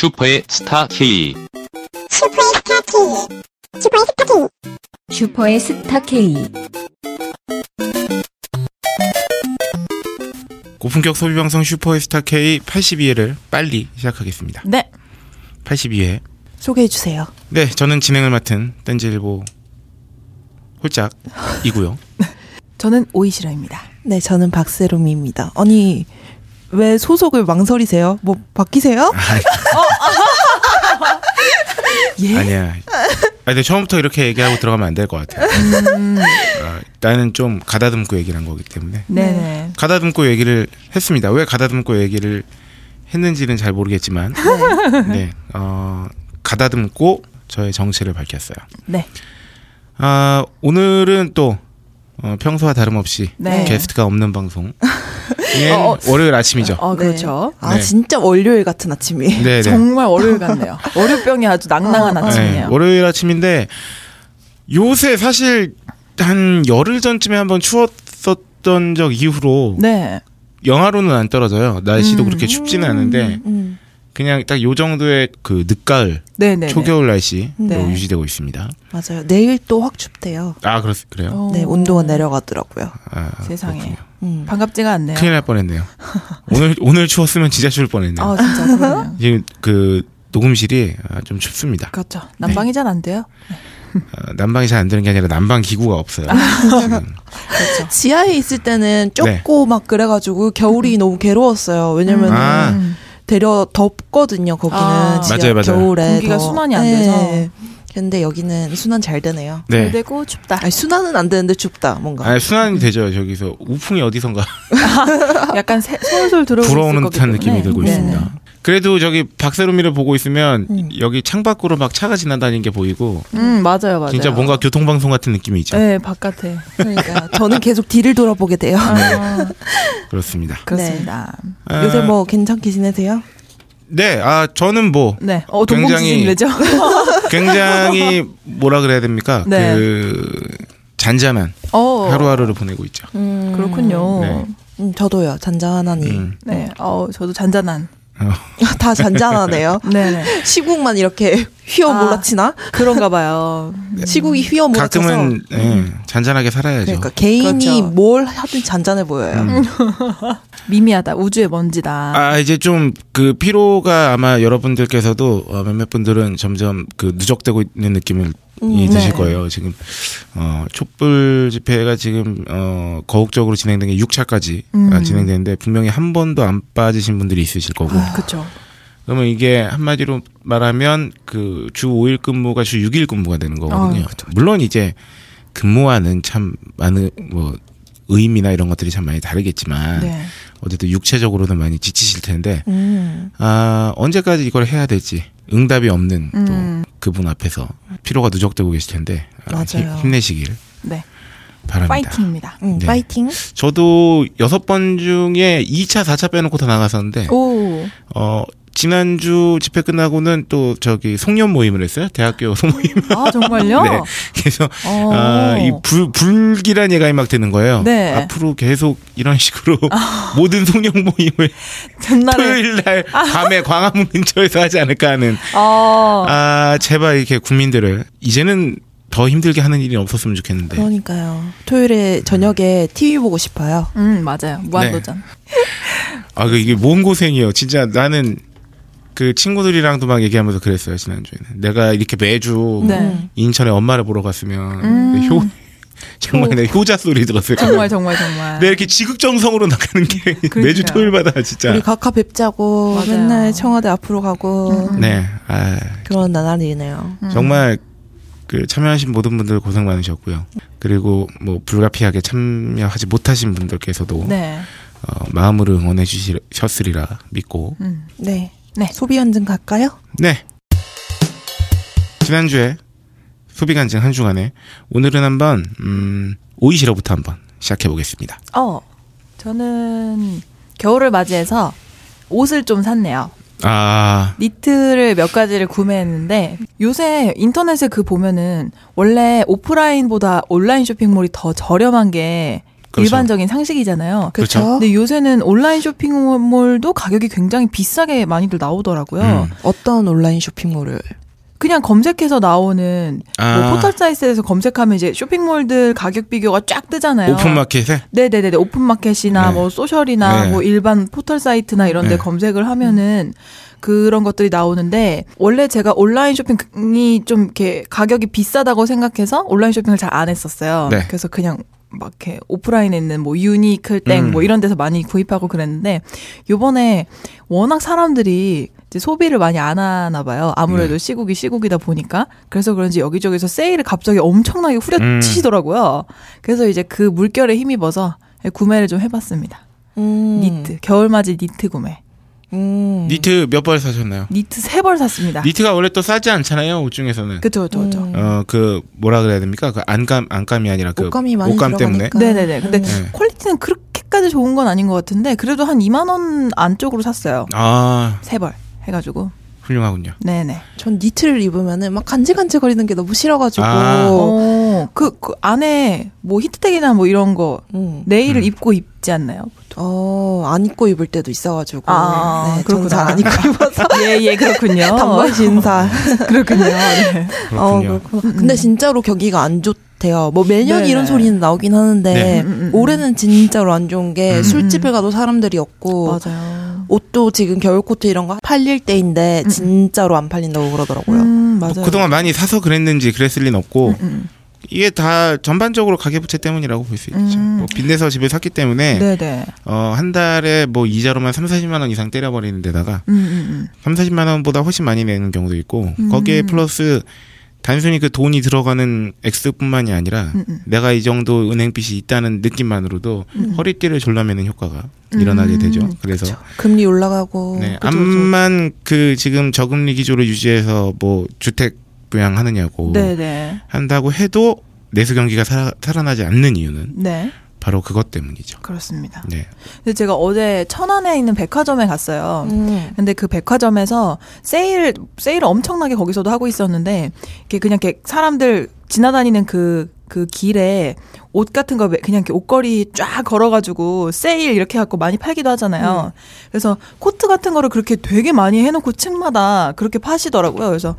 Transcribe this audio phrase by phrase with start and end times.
[0.00, 1.34] 쇼퍼의 스타 K.
[2.08, 3.38] 쇼퍼의 스타 K.
[3.82, 4.48] 쇼퍼의 스타 K.
[5.10, 6.34] 쇼퍼의 스타 K.
[10.78, 14.62] 고품격 소비 방송 쇼퍼스타 K 82회를 빨리 시작하겠습니다.
[14.64, 14.90] 네.
[15.64, 16.20] 82회.
[16.58, 17.26] 소개해 주세요.
[17.50, 19.44] 네, 저는 진행을 맡은 딴지일보
[20.82, 21.98] 홀짝이고요.
[22.78, 23.82] 저는 오이시라입니다.
[24.04, 25.52] 네, 저는 박세롬입니다.
[25.56, 26.06] 아니,
[26.72, 28.18] 왜 소속을 망설이세요?
[28.22, 29.12] 뭐, 바뀌세요?
[32.22, 32.38] 예?
[32.38, 32.74] 아니야.
[32.86, 33.06] 아,
[33.46, 35.48] 근데 처음부터 이렇게 얘기하고 들어가면 안 될 것 같아요.
[36.62, 39.04] 아, 나는 좀 가다듬고 얘기를 한 거기 때문에.
[39.06, 39.72] 네네.
[39.76, 41.30] 가다듬고 얘기를 했습니다.
[41.30, 42.42] 왜 가다듬고 얘기를
[43.12, 44.34] 했는지는 잘 모르겠지만,
[45.08, 46.06] 네, 어,
[46.44, 48.56] 가다듬고 저의 정체를 밝혔어요.
[48.86, 49.06] 네.
[49.98, 51.58] 아, 오늘은 또
[52.22, 53.64] 어, 평소와 다름없이 네.
[53.64, 54.72] 게스트가 없는 방송.
[55.60, 55.98] 예, 어, 어.
[56.08, 56.76] 월요일 아침이죠.
[56.78, 57.52] 어, 그렇죠.
[57.60, 57.80] 아, 네.
[57.80, 59.28] 진짜 월요일 같은 아침이.
[59.28, 59.62] 네, 네.
[59.62, 60.78] 정말 월요일 같네요.
[60.94, 62.68] 월요병이 아주 낭낭한 어, 네, 아침이에요.
[62.70, 63.68] 월요일 아침인데
[64.72, 65.74] 요새 사실
[66.18, 70.20] 한 열흘 전쯤에 한번 추웠었던 적 이후로 네.
[70.66, 71.80] 영하로는 안 떨어져요.
[71.84, 72.26] 날씨도 음.
[72.26, 73.78] 그렇게 춥지는 않은데 음,
[74.12, 76.66] 그냥 딱 요 정도의 그 늦가을 네네.
[76.68, 77.90] 초겨울 날씨로 네.
[77.90, 78.68] 유지되고 있습니다.
[78.92, 79.26] 맞아요.
[79.26, 80.54] 내일 또 확 춥대요.
[80.62, 81.30] 아 그렇 그래요?
[81.32, 82.90] 어, 네, 온도가 내려가더라고요.
[83.12, 83.96] 아, 세상에.
[84.22, 84.44] 음.
[84.46, 85.16] 반갑지가 않네요.
[85.16, 85.82] 큰일 날 뻔했네요.
[86.50, 88.26] 오늘 오늘 추웠으면 진짜 추울 뻔했네요.
[88.26, 89.16] 아, 진짜 그러네요.
[89.20, 91.90] 지금 그 녹음실이 아, 좀 춥습니다.
[91.90, 92.20] 그렇죠.
[92.38, 93.24] 난방이 잘안 돼요.
[93.94, 96.26] 어, 난방이 잘 안 되는 게 아니라 난방 기구가 없어요.
[96.26, 96.90] 지금.
[96.90, 97.88] 그렇죠.
[97.88, 101.92] 지하에 있을 때는 좁고 막 그래가지고 겨울이 너무 괴로웠어요.
[101.92, 102.70] 왜냐면 아.
[102.70, 102.96] 음.
[103.30, 104.56] 되려 덥거든요.
[104.56, 105.20] 거기는 아.
[105.30, 105.62] 맞아요, 맞아요.
[105.78, 106.40] 겨울에 공기가 더.
[106.40, 107.48] 순환이 안 돼서.
[107.94, 109.62] 근데 여기는 순환 잘 되네요.
[109.68, 109.92] 네.
[109.92, 110.58] 되고 춥다.
[110.62, 112.28] 아니 순환은 안 되는데 춥다 뭔가.
[112.28, 113.12] 아 순환이 되죠.
[113.12, 114.44] 저기서 우풍이 어디선가
[115.54, 116.44] 약간 새, 솔솔
[117.02, 117.30] 거기 듯한.
[117.30, 117.90] 느낌이 들고 네네.
[117.92, 118.32] 있습니다.
[118.62, 120.88] 그래도 저기 박세롬이를 보고 있으면 음.
[121.00, 124.10] 여기 창밖으로 막 차가 지나다니는 게 보이고 음, 맞아요, 맞아요.
[124.10, 125.78] 진짜 뭔가 교통방송 같은 느낌이 있죠.
[125.78, 126.56] 네, 바깥에.
[126.76, 128.76] 그러니까 저는 계속 뒤를 돌아보게 돼요.
[128.78, 129.48] 아,
[130.10, 130.58] 그렇습니다.
[130.66, 131.36] 그렇습니다.
[131.64, 133.22] 아, 요새 뭐 괜찮게 지내세요?
[133.88, 135.44] 네, 아 저는 뭐 네.
[135.48, 136.46] 어, 굉장히- 왜죠?
[137.30, 139.44] 굉장히 뭐라 그래야 됩니까?
[139.46, 139.74] 네.
[139.74, 140.38] 그
[140.96, 142.08] 잔잔한 어.
[142.10, 143.06] 하루하루를 보내고 있죠.
[143.14, 144.20] 음, 그렇군요.
[144.20, 144.44] 네.
[144.80, 145.38] 음, 저도요.
[145.40, 146.10] 잔잔하니.
[146.10, 146.38] 음.
[146.44, 146.68] 네.
[146.78, 147.88] 어, 저도 잔잔한.
[148.26, 149.80] 어, 다 잔잔하네요.
[149.90, 150.44] 네네.
[150.44, 152.04] 시국만 이렇게 휘어 아.
[152.04, 152.54] 몰아치나?
[152.72, 153.72] 그런가 봐요.
[154.04, 155.06] 시국이 휘어 몰아쳐서.
[155.08, 156.86] 가끔은 예, 잔잔하게 살아야죠.
[156.86, 157.82] 그러니까 개인이 그렇죠.
[157.90, 159.40] 뭘 하든 잔잔해 보여요.
[159.40, 159.62] 음.
[160.68, 161.14] 미미하다.
[161.16, 162.12] 우주의 먼지다.
[162.14, 168.32] 아 이제 좀 그 피로가 아마 여러분들께서도 어, 몇몇 분들은 점점 그 누적되고 있는 느낌을
[168.62, 169.16] 이 음, 드실 네.
[169.16, 169.48] 거예요.
[169.48, 169.74] 지금
[170.34, 175.02] 어 촛불 집회가 지금 어 거국적으로 진행된 게 6차까지 음.
[175.02, 177.92] 진행되는데 분명히 한 번도 안 빠지신 분들이 있으실 거고.
[178.14, 178.46] 그쵸.
[179.06, 184.02] 그러면 이게 한마디로 말하면 그 주 5일 근무가 주 6일 근무가 되는 거거든요.
[184.04, 184.92] 아, 그쵸, 물론 이제
[185.52, 187.56] 근무와는 참 많은 뭐
[188.08, 190.22] 의미나 이런 것들이 참 많이 다르겠지만 네.
[190.60, 193.30] 어쨌든 육체적으로는 많이 지치실 텐데 음.
[193.38, 196.44] 아 언제까지 이걸 해야 될지 응답이 없는 음.
[196.84, 197.68] 또 그분 앞에서
[198.02, 199.94] 피로가 누적되고 계실 텐데 아, 맞아요.
[199.96, 201.02] 힘, 힘내시길 네.
[201.66, 201.94] 바랍니다.
[201.94, 202.58] 파이팅입니다.
[202.62, 202.86] 음, 네.
[202.86, 203.28] 파이팅.
[203.54, 207.86] 저도 여섯 번 중에 2차, 4차 빼놓고 다 나갔었는데 오.
[208.14, 208.44] 어
[208.74, 212.08] 지난주 집회 끝나고는 또 저기 송년 모임을 했어요.
[212.12, 212.86] 대학교 소모임.
[213.14, 213.82] 아, 정말요?
[213.82, 214.00] 네.
[214.36, 215.10] 그래서 어.
[215.12, 217.82] 아, 이 불, 불길한 예감이 막 드는 거예요.
[217.82, 218.14] 네.
[218.14, 219.78] 앞으로 계속 이런 식으로
[220.36, 221.50] 모든 송년 모임을
[222.00, 222.36] 전날에.
[222.42, 226.24] 토요일 날 밤에 광화문 근처에서 하지 않을까 하는 어.
[226.28, 228.76] 아 제발 이렇게 국민들을 이제는
[229.10, 231.44] 더 힘들게 하는 일이 없었으면 좋겠는데 그러니까요.
[231.66, 233.88] 토요일에 저녁에 TV 보고 싶어요.
[233.96, 234.60] 음, 맞아요.
[234.62, 235.22] 무한도전.
[236.36, 238.36] 아그 이게 뭔 고생이에요 진짜 나는
[239.20, 243.28] 그 친구들이랑도 막 얘기하면서 그랬어요 지난주에는 내가 이렇게 매주 네.
[243.34, 245.28] 인천에 엄마를 보러 갔으면 음.
[245.30, 245.42] 효
[246.18, 248.58] 정말 내 효자 소리 들었어요 정말, 정말, 정말.
[248.60, 250.64] 내 이렇게 지극정성으로 나가는 게 그러니까요.
[250.64, 253.10] 매주 토요일마다 진짜 우리 각하 뵙자고 맞아요.
[253.10, 255.00] 맨날 청와대 앞으로 가고 음.
[255.00, 257.18] 네 아, 그런 나날이네요.
[257.22, 257.30] 음.
[257.30, 257.76] 정말
[258.46, 260.46] 그 참여하신 모든 분들 고생 많으셨고요
[260.78, 264.60] 그리고 뭐 불가피하게 참여하지 못하신 분들께서도 네.
[265.02, 268.06] 어, 마음으로 응원해 주셨으리라 믿고 음.
[268.16, 268.50] 네.
[268.76, 268.86] 네.
[268.92, 269.90] 소비 현증 갈까요?
[270.18, 270.44] 네.
[272.20, 272.76] 지난주에
[273.48, 274.52] 소비 간증 한 주간에
[274.90, 278.38] 오늘은 한번 음, 오이시러부터 한번 시작해 보겠습니다.
[278.56, 278.80] 어.
[279.38, 280.42] 저는
[280.78, 281.72] 겨울을 맞이해서
[282.28, 283.30] 옷을 좀 샀네요.
[283.62, 292.10] 아, 니트를 몇 가지를 구매했는데 요새 인터넷에 그 보면은 원래 오프라인보다 온라인 쇼핑몰이 더 저렴한
[292.10, 293.06] 게 그렇죠.
[293.06, 294.30] 일반적인 상식이잖아요.
[294.32, 294.78] 그렇죠.
[294.78, 299.22] 근데 요새는 온라인 쇼핑몰도 가격이 굉장히 비싸게 많이들 나오더라고요.
[299.22, 299.50] 음.
[299.62, 300.98] 어떤 온라인 쇼핑몰을
[301.58, 303.58] 그냥 검색해서 나오는 아.
[303.58, 307.34] 뭐 포털 사이트에서 검색하면 이제 쇼핑몰들 가격 비교가 쫙 뜨잖아요.
[307.34, 309.54] 오픈마켓에 네네네 오픈마켓이나 네.
[309.54, 310.50] 뭐 소셜이나 네.
[310.50, 312.16] 뭐 일반 포털 사이트나 이런 데 네.
[312.16, 313.34] 검색을 하면은
[313.80, 320.10] 그런 것들이 나오는데 원래 제가 온라인 쇼핑이 좀 이렇게 가격이 비싸다고 생각해서 온라인 쇼핑을 잘
[320.12, 320.88] 안 했었어요.
[320.90, 321.04] 네.
[321.08, 321.58] 그래서 그냥
[321.90, 324.30] 막 이렇게 오프라인에 있는 뭐 유니클땡 음.
[324.30, 326.02] 뭐 이런 데서 많이 구입하고 그랬는데
[326.48, 327.06] 요번에
[327.48, 330.52] 워낙 사람들이 이제 소비를 많이 안 하나 봐요.
[330.56, 330.98] 아무래도 네.
[330.98, 334.80] 시국이 시국이다 보니까 그래서 그런지 여기저기서 세일을 갑자기 엄청나게 음.
[334.80, 336.04] 후려치시더라고요.
[336.42, 338.16] 그래서 이제 그 물결에 힘입어서
[338.52, 339.66] 구매를 좀 해봤습니다.
[339.98, 340.40] 음.
[340.42, 342.02] 니트 겨울맞이 니트 구매.
[342.52, 343.06] 음.
[343.08, 344.26] 니트 몇 벌 사셨나요?
[344.30, 345.42] 니트 세 벌 샀습니다.
[345.44, 346.82] 니트가 원래 또 싸지 않잖아요.
[346.82, 347.40] 옷 중에서는.
[347.40, 347.80] 그쵸 그쵸.
[347.80, 348.12] 음.
[348.14, 349.72] 어그 뭐라 그래야 됩니까?
[349.72, 352.10] 그 안감 안감이 아니라 그 옷감이 많이 옷감 때문에.
[352.10, 352.18] 들어가니까.
[352.18, 352.60] 네네네.
[352.60, 353.08] 근데 네.
[353.12, 357.46] 퀄리티는 그렇게까지 좋은 건 아닌 것 같은데 그래도 한 2만 원 안쪽으로 샀어요.
[357.52, 358.52] 아 세 벌
[358.84, 359.30] 해가지고.
[359.62, 360.12] 훌륭하군요.
[360.20, 360.60] 네네.
[360.76, 363.64] 전 니트를 입으면은 막 간질간질거리는 게 너무 싫어가지고.
[363.66, 364.06] 아.
[364.10, 368.02] 어, 그, 그 안에 뭐 히트텍이나 뭐 이런 거 음.
[368.06, 368.44] 네일을 음.
[368.44, 369.42] 입고 입지 않나요?
[369.76, 371.82] 어, 안 입고 입을 때도 있어가지고.
[371.86, 372.88] 아, 네, 그렇구나.
[372.88, 373.84] 잘안 입고 입어서.
[374.02, 374.82] 예, 예, 그렇군요.
[374.96, 375.88] 단발 신사.
[376.26, 376.64] 그렇군요.
[376.64, 377.28] 네.
[377.56, 378.00] 어, 그렇군요.
[378.00, 378.34] 그렇구나.
[378.36, 380.32] 근데 진짜로 경기가 안 좋 대요.
[380.34, 380.90] 뭐 매년 네네.
[380.90, 382.40] 이런 소리는 나오긴 하는데 네.
[382.40, 382.74] 음, 음, 음.
[382.74, 384.42] 올해는 진짜로 안 좋은 게 음.
[384.42, 386.84] 술집에 가도 사람들이 없고 맞아요.
[386.88, 389.48] 옷도 지금 겨울 코트 이런 거 팔릴 때인데 음.
[389.48, 391.20] 진짜로 안 팔린다고 그러더라고요.
[391.20, 391.74] 음, 맞아요.
[391.74, 394.28] 뭐 그동안 많이 사서 그랬는지 그랬을 리는 없고 음, 음.
[394.70, 397.18] 이게 다 전반적으로 가계부채 때문이라고 볼 수 있죠.
[397.38, 397.56] 음.
[397.58, 399.44] 뭐 빚내서 집을 샀기 때문에 네네.
[399.64, 404.26] 어, 한 달에 뭐 이자로만 3, 40만 원 이상 때려버리는 데다가 음, 음, 3, 40만
[404.26, 406.08] 원보다 훨씬 많이 내는 경우도 있고 음.
[406.10, 407.00] 거기에 플러스
[407.62, 410.60] 단순히 그 돈이 들어가는 액수뿐만이 아니라 음, 음.
[410.64, 413.54] 내가 이 정도 은행 빚이 있다는 느낌만으로도 음.
[413.56, 415.20] 허리띠를 졸라매는 효과가 음.
[415.20, 415.88] 일어나게 되죠.
[416.02, 417.98] 그래서 금리 올라가고 네, 그죠.
[417.98, 421.76] 암만 그 지금 저금리 기조를 유지해서 뭐 주택
[422.10, 423.62] 부양하느냐고 네네.
[423.68, 427.30] 한다고 해도 내수 경기가 살아, 살아나지 않는 이유는 네.
[427.60, 428.60] 바로 그것 때문이죠.
[428.62, 429.22] 그렇습니다.
[429.28, 429.46] 네.
[429.76, 432.48] 근데 제가 어제 천안에 있는 백화점에 갔어요.
[432.50, 432.90] 음.
[432.96, 440.26] 근데 그 백화점에서 세일 세일을 엄청나게 거기서도 하고 있었는데 이렇게 그냥 이렇게 사람들 지나다니는 그그
[440.26, 440.96] 길에
[441.32, 446.12] 옷 같은 거 그냥 이렇게 옷걸이 쫙 걸어가지고 세일 이렇게 해갖고 많이 팔기도 하잖아요.
[446.50, 450.68] 그래서 코트 같은 거를 그렇게 되게 많이 해놓고 층마다 그렇게 파시더라고요.
[450.68, 450.96] 그래서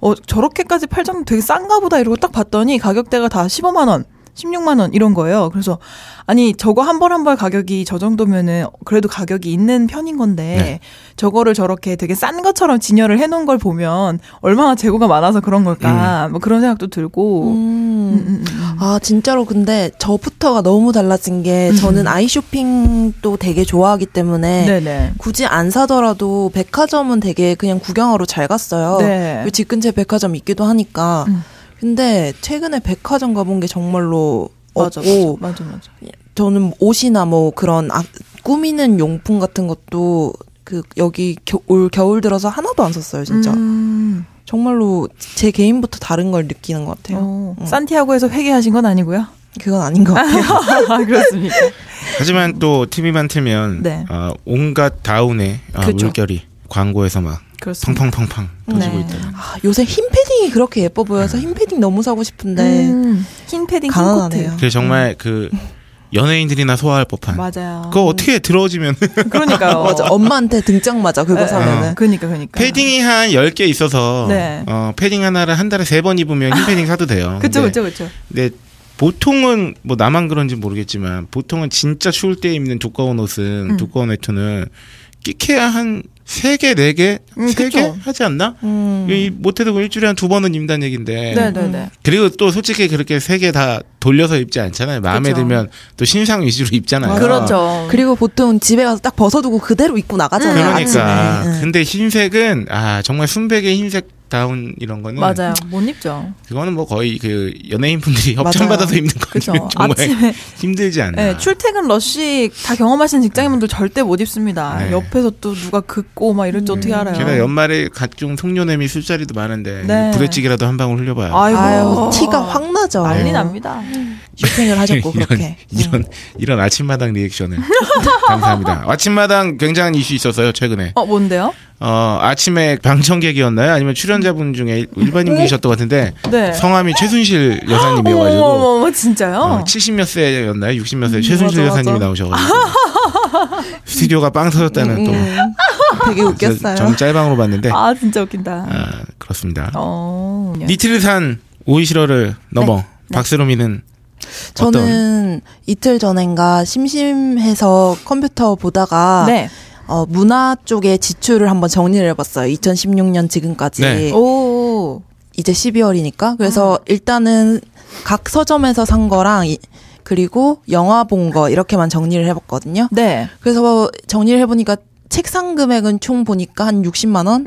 [0.00, 4.04] 어 저렇게까지 팔 정도 되게 싼가 보다 이러고 딱 봤더니 가격대가 다 15만 원.
[4.34, 5.50] 16만 원 이런 거예요.
[5.50, 5.78] 그래서
[6.26, 10.80] 아니 저거 한벌 한 벌 가격이 저 정도면은 그래도 가격이 있는 편인 건데 네.
[11.16, 16.40] 저거를 저렇게 되게 싼 것처럼 진열을 해놓은 걸 보면 얼마나 재고가 많아서 그런 걸까 뭐
[16.40, 18.24] 그런 생각도 들고 음, 음.
[18.26, 18.76] 음, 음.
[18.78, 21.76] 아 진짜로 근데 저부터가 너무 달라진 게 음.
[21.76, 28.98] 저는 아이쇼핑도 되게 좋아하기 때문에 네네 굳이 안 사더라도 백화점은 되게 그냥 구경하러 잘 갔어요.
[29.00, 29.44] 네.
[29.52, 31.26] 집 근처에 백화점 있기도 하니까.
[31.80, 31.96] 음.
[31.96, 35.90] 근데 최근에 백화점 가본 게 정말로 맞아 없고 맞아 맞아
[36.34, 38.02] 저는 옷이나 뭐 그런 아,
[38.42, 40.32] 꾸미는 용품 같은 것도
[40.64, 46.30] 그 여기 겨, 올 겨울 들어서 하나도 안 샀어요 진짜 음, 정말로 제 개인부터 다른
[46.30, 47.66] 걸 느끼는 것 같아요 어, 음.
[47.66, 49.26] 산티아고에서 회개하신 건 아니고요
[49.60, 50.42] 그건 아닌 것 같아요
[50.88, 51.56] 아, 그렇습니까
[52.18, 54.04] 하지만 또 TV만 틀면 네.
[54.08, 56.06] 어, 온갖 다운의 어, 그쵸.
[56.06, 59.00] 물결이 광고에서 막 그렇습니다 팡팡팡팡 터지고 네.
[59.02, 59.16] 있다.
[59.34, 63.88] 아, 요새 흰 패딩이 그렇게 예뻐 보여서 흰 패딩 너무 사고 싶은데 음, 흰 패딩
[63.88, 64.50] 흰 가난하네요.
[64.52, 65.50] 그게 정말 그
[66.12, 67.36] 연예인들이나 소화할 법한.
[67.36, 68.96] 맞아요 그거 어떻게 들어오지면
[69.30, 74.64] 그러니까요 맞아 엄마한테 등짝 맞아 그거 에, 사면은 그러니까 그러니까 패딩이 한 10개 있어서 네.
[74.66, 77.38] 어, 패딩 하나를 한 달에 세 번 입으면 흰 패딩 사도 돼요.
[77.40, 78.50] 그쵸 근데, 그쵸 그쵸 근데
[78.96, 83.76] 보통은 뭐 나만 그런지 모르겠지만 보통은 진짜 추울 때 입는 두꺼운 옷은 음.
[83.76, 84.66] 두꺼운 외투는
[85.22, 87.96] 끼케야 한 세 개, 네 개, 음, 세개 그쵸.
[88.04, 88.54] 하지 않나?
[88.62, 89.08] 음.
[89.10, 91.34] 이 못해도 뭐 일주일에 한 두 번은 입는다는 얘긴데.
[91.34, 95.00] 네네네 그리고 또 솔직히 그렇게 세 개 다 돌려서 입지 않잖아요.
[95.00, 95.40] 마음에 그쵸.
[95.40, 97.18] 들면 또 신상 위주로 입잖아요.
[97.18, 100.80] 그렇죠 그리고 보통 집에 가서 딱 벗어두고 그대로 입고 나가잖아요 그러니까.
[100.80, 101.02] 아침에
[101.56, 101.60] 응.
[101.62, 107.18] 근데 흰색은 아 정말 순백의 흰색 다운 이런 거는 맞아요 못 입죠 그거는 뭐 거의
[107.18, 108.34] 그 연예인 분들이.
[108.36, 111.22] 협찬 받아서 입는 그쵸 거는 정말 아침에 힘들지 않나.
[111.22, 114.78] 네, 출퇴근 러쉬 다 경험하시는 직장인분들 절대 못 입습니다.
[114.78, 114.92] 네.
[114.92, 117.14] 옆에서 또 누가 긋고 막 이럴지 어떻게 알아요?
[117.18, 120.10] 게다가 연말에 각종 송년회 및 술자리도 많은데 네.
[120.12, 121.36] 부대찌개라도 한 방울 흘려봐요.
[121.36, 123.32] 아이고, 아유 티가 확 나죠 난리 네.
[123.32, 123.82] 납니다.
[124.36, 126.04] 쇼핑을 하셨고 이런, 그렇게 이런
[126.38, 127.58] 이런 아침마당 리액션을
[128.28, 128.84] 감사합니다.
[128.86, 130.92] 아침마당 굉장한 이슈 있었어요 최근에.
[130.94, 131.52] 어 뭔데요?
[131.82, 133.72] 어, 아침에 방청객이었나요?
[133.72, 136.52] 아니면 출연자분 중에 일반인 분이셨던 것 같은데 네.
[136.52, 139.38] 성함이 최순실 여사님이어가지고 어머, 진짜요?
[139.38, 140.78] 어, 70몇 세였나요?
[140.82, 142.04] 60몇 세 음, 최순실 맞아, 여사님이 맞아.
[142.04, 142.54] 나오셔가지고
[143.86, 145.36] 스튜디오가 빵 터졌다는 또 음,
[146.06, 146.76] 되게 웃겼어요.
[146.76, 148.66] 전 짤방으로 봤는데 아, 진짜 웃긴다.
[148.68, 149.70] 아, 그렇습니다.
[149.74, 150.52] 어.
[150.58, 153.82] 니트를 산 오이시러를 넘어 박세롬이는
[154.52, 159.48] 저는 이틀 전엔가 심심해서 컴퓨터 보다가 네.
[159.90, 162.46] 어, 문화 쪽에 지출을 한번 정리를 해봤어요.
[162.54, 164.12] 2016년 지금까지 네.
[164.12, 165.02] 오.
[165.36, 166.78] 이제 12월이니까 그래서 음.
[166.86, 167.60] 일단은
[168.04, 169.58] 각 서점에서 산 거랑 이-
[170.04, 172.88] 그리고 영화 본 거 이렇게만 정리를 해봤거든요.
[172.92, 173.28] 네.
[173.40, 174.76] 그래서 정리를 해보니까
[175.08, 177.44] 책상 금액은 총 보니까 한 60만 원,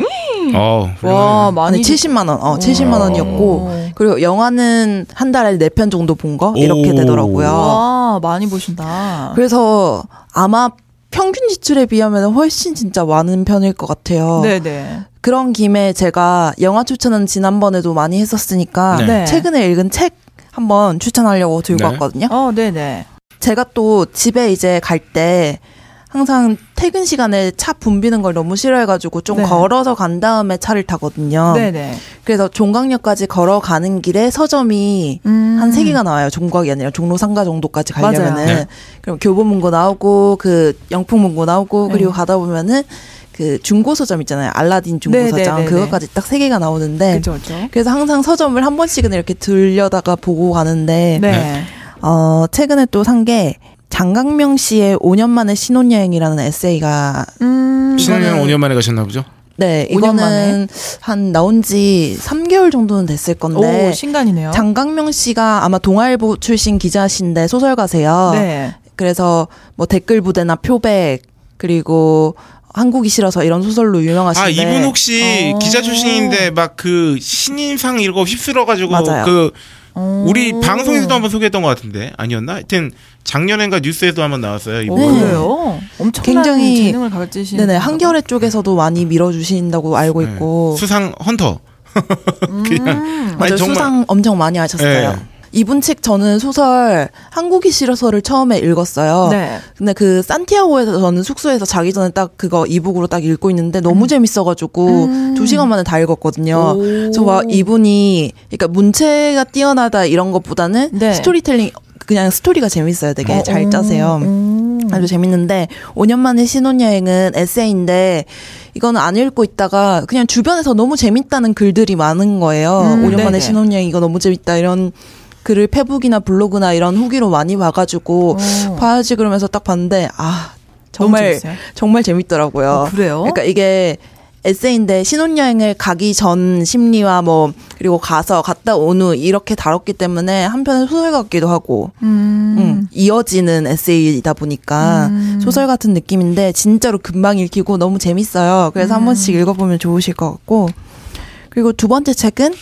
[0.54, 1.78] 어 와, 많이.
[1.78, 6.54] 아니 70만 원, 어 70만 원이었고 그리고 영화는 한 달에 네 편 정도 본 거
[6.58, 6.96] 이렇게 오.
[6.96, 7.48] 되더라고요.
[7.48, 9.32] 와, 많이 보신다.
[9.36, 10.72] 그래서 아마
[11.14, 14.42] 평균 지출에 비하면 훨씬 진짜 많은 편일 것 같아요.
[14.42, 15.02] 네네.
[15.22, 19.06] 그런 김에 제가 영화 추천은 지난번에도 많이 했었으니까 네.
[19.06, 19.26] 네.
[19.26, 20.16] 최근에 읽은 책
[20.52, 21.86] 한번 추천하려고 들고 네.
[21.86, 22.28] 왔거든요.
[22.32, 23.06] 어, 네네.
[23.40, 25.60] 제가 또 집에 이제 갈 때
[26.14, 29.44] 항상 퇴근 시간에 차 붐비는 걸 너무 싫어해가지고 좀 네.
[29.44, 31.54] 걸어서 간 다음에 차를 타거든요.
[31.56, 31.96] 네네.
[32.24, 35.58] 그래서 종각역까지 걸어가는 길에 서점이 음.
[35.60, 36.30] 한세 개가 나와요.
[36.30, 38.46] 종각이 아니라 종로 상가 정도까지 가려면은.
[38.46, 38.68] 네.
[39.02, 41.94] 그럼 교보문고 나오고 그 영풍문고 나오고 네.
[41.94, 42.84] 그리고 가다 보면은
[43.32, 44.52] 그 중고 서점 있잖아요.
[44.54, 47.56] 알라딘 중고 네, 서점 네, 네, 그거까지 딱 세 개가 나오는데 그죠, 그죠.
[47.72, 51.64] 그래서 항상 서점을 한 번씩은 이렇게 들려다가 보고 가는데 네.
[52.04, 53.56] 어 최근에 또 산 게
[53.98, 57.96] 장강명 씨의 5년 만에 신혼여행이라는 에세이가 음.
[58.00, 59.24] 신혼여행 5년 만에 가셨나 보죠?
[59.56, 60.46] 네 5년 만에?
[60.48, 60.68] 이거는
[61.02, 64.50] 한 나온 지 3개월 정도는 됐을 건데 오, 신간이네요.
[64.50, 68.32] 장강명 씨가 아마 동아일보 출신 기자신데 소설가세요.
[68.34, 68.76] 네.
[68.96, 71.22] 그래서 뭐 댓글 부대나 표백
[71.58, 72.34] 그리고
[72.74, 75.60] 한국이 싫어서 이런 소설로 유명하신데 아 이분 혹시 어.
[75.60, 79.24] 기자 출신인데 막 그 신인상 이런 거 휩쓸어가지고 맞아요.
[79.26, 79.52] 그
[79.96, 80.26] 어.
[80.28, 82.54] 우리 방송에서도 한번 소개했던 것 같은데 아니었나?
[82.56, 82.92] 하여튼
[83.24, 84.78] 작년엔가 뉴스에도 한번 나왔어요.
[84.80, 84.98] 오, 이분.
[84.98, 85.34] 네.
[86.00, 87.58] 엄청난 굉장히- 재능을 가지신.
[87.58, 87.76] 네네.
[87.78, 90.32] 한겨레 쪽에서도 많이 밀어주신다고 알고 네.
[90.34, 91.60] 있고 수상 헌터.
[92.68, 93.36] 그냥 음.
[93.38, 95.12] 맞아요 아니, 정말- 수상 엄청 많이 하셨어요.
[95.12, 95.16] 네.
[95.56, 99.28] 이분 책 저는 소설 한국이 싫어서를 처음에 읽었어요.
[99.30, 99.60] 네.
[99.78, 104.88] 근데 그 산티아고에서 저는 숙소에서 자기 전에 딱 그거 이북으로 딱 읽고 있는데 너무 재밌어가지고
[105.06, 105.34] 음.
[105.38, 106.74] 두 시간 만에 다 읽었거든요.
[106.76, 106.78] 오.
[106.80, 111.14] 그래서 막 이분이 그러니까 문체가 뛰어나다 이런 것보다는 네.
[111.14, 111.70] 스토리텔링
[112.06, 113.14] 그냥 스토리가 재밌어요.
[113.14, 114.20] 되게 어, 잘 어, 짜세요.
[114.22, 114.80] 음.
[114.92, 118.26] 아주 재밌는데 5년 만에 신혼여행은 에세이인데
[118.76, 122.82] 이거는 안 읽고 있다가 그냥 주변에서 너무 재밌다는 글들이 많은 거예요.
[122.82, 123.24] 음, 5년 네네.
[123.24, 124.92] 만에 신혼여행 이거 너무 재밌다 이런
[125.44, 128.38] 글을 페북이나 블로그나 이런 후기로 많이 봐가지고
[128.70, 128.76] 어.
[128.76, 130.54] 봐야지 그러면서 딱 봤는데 아
[130.92, 131.40] 정말?
[131.74, 132.70] 정말 재밌더라고요.
[132.70, 133.20] 어, 그래요?
[133.22, 133.98] 그러니까 이게
[134.46, 140.88] 에세이인데 신혼여행을 가기 전 심리와 뭐 그리고 가서 갔다 온 후 이렇게 다뤘기 때문에 한편의
[140.88, 142.56] 소설 같기도 하고 음.
[142.58, 145.40] 음, 이어지는 에세이다 보니까 음.
[145.42, 148.72] 소설 같은 느낌인데 진짜로 금방 읽히고 너무 재밌어요.
[148.74, 148.98] 그래서 음.
[148.98, 150.70] 한 번씩 읽어보면 좋으실 것 같고
[151.50, 152.54] 그리고 두 번째 책은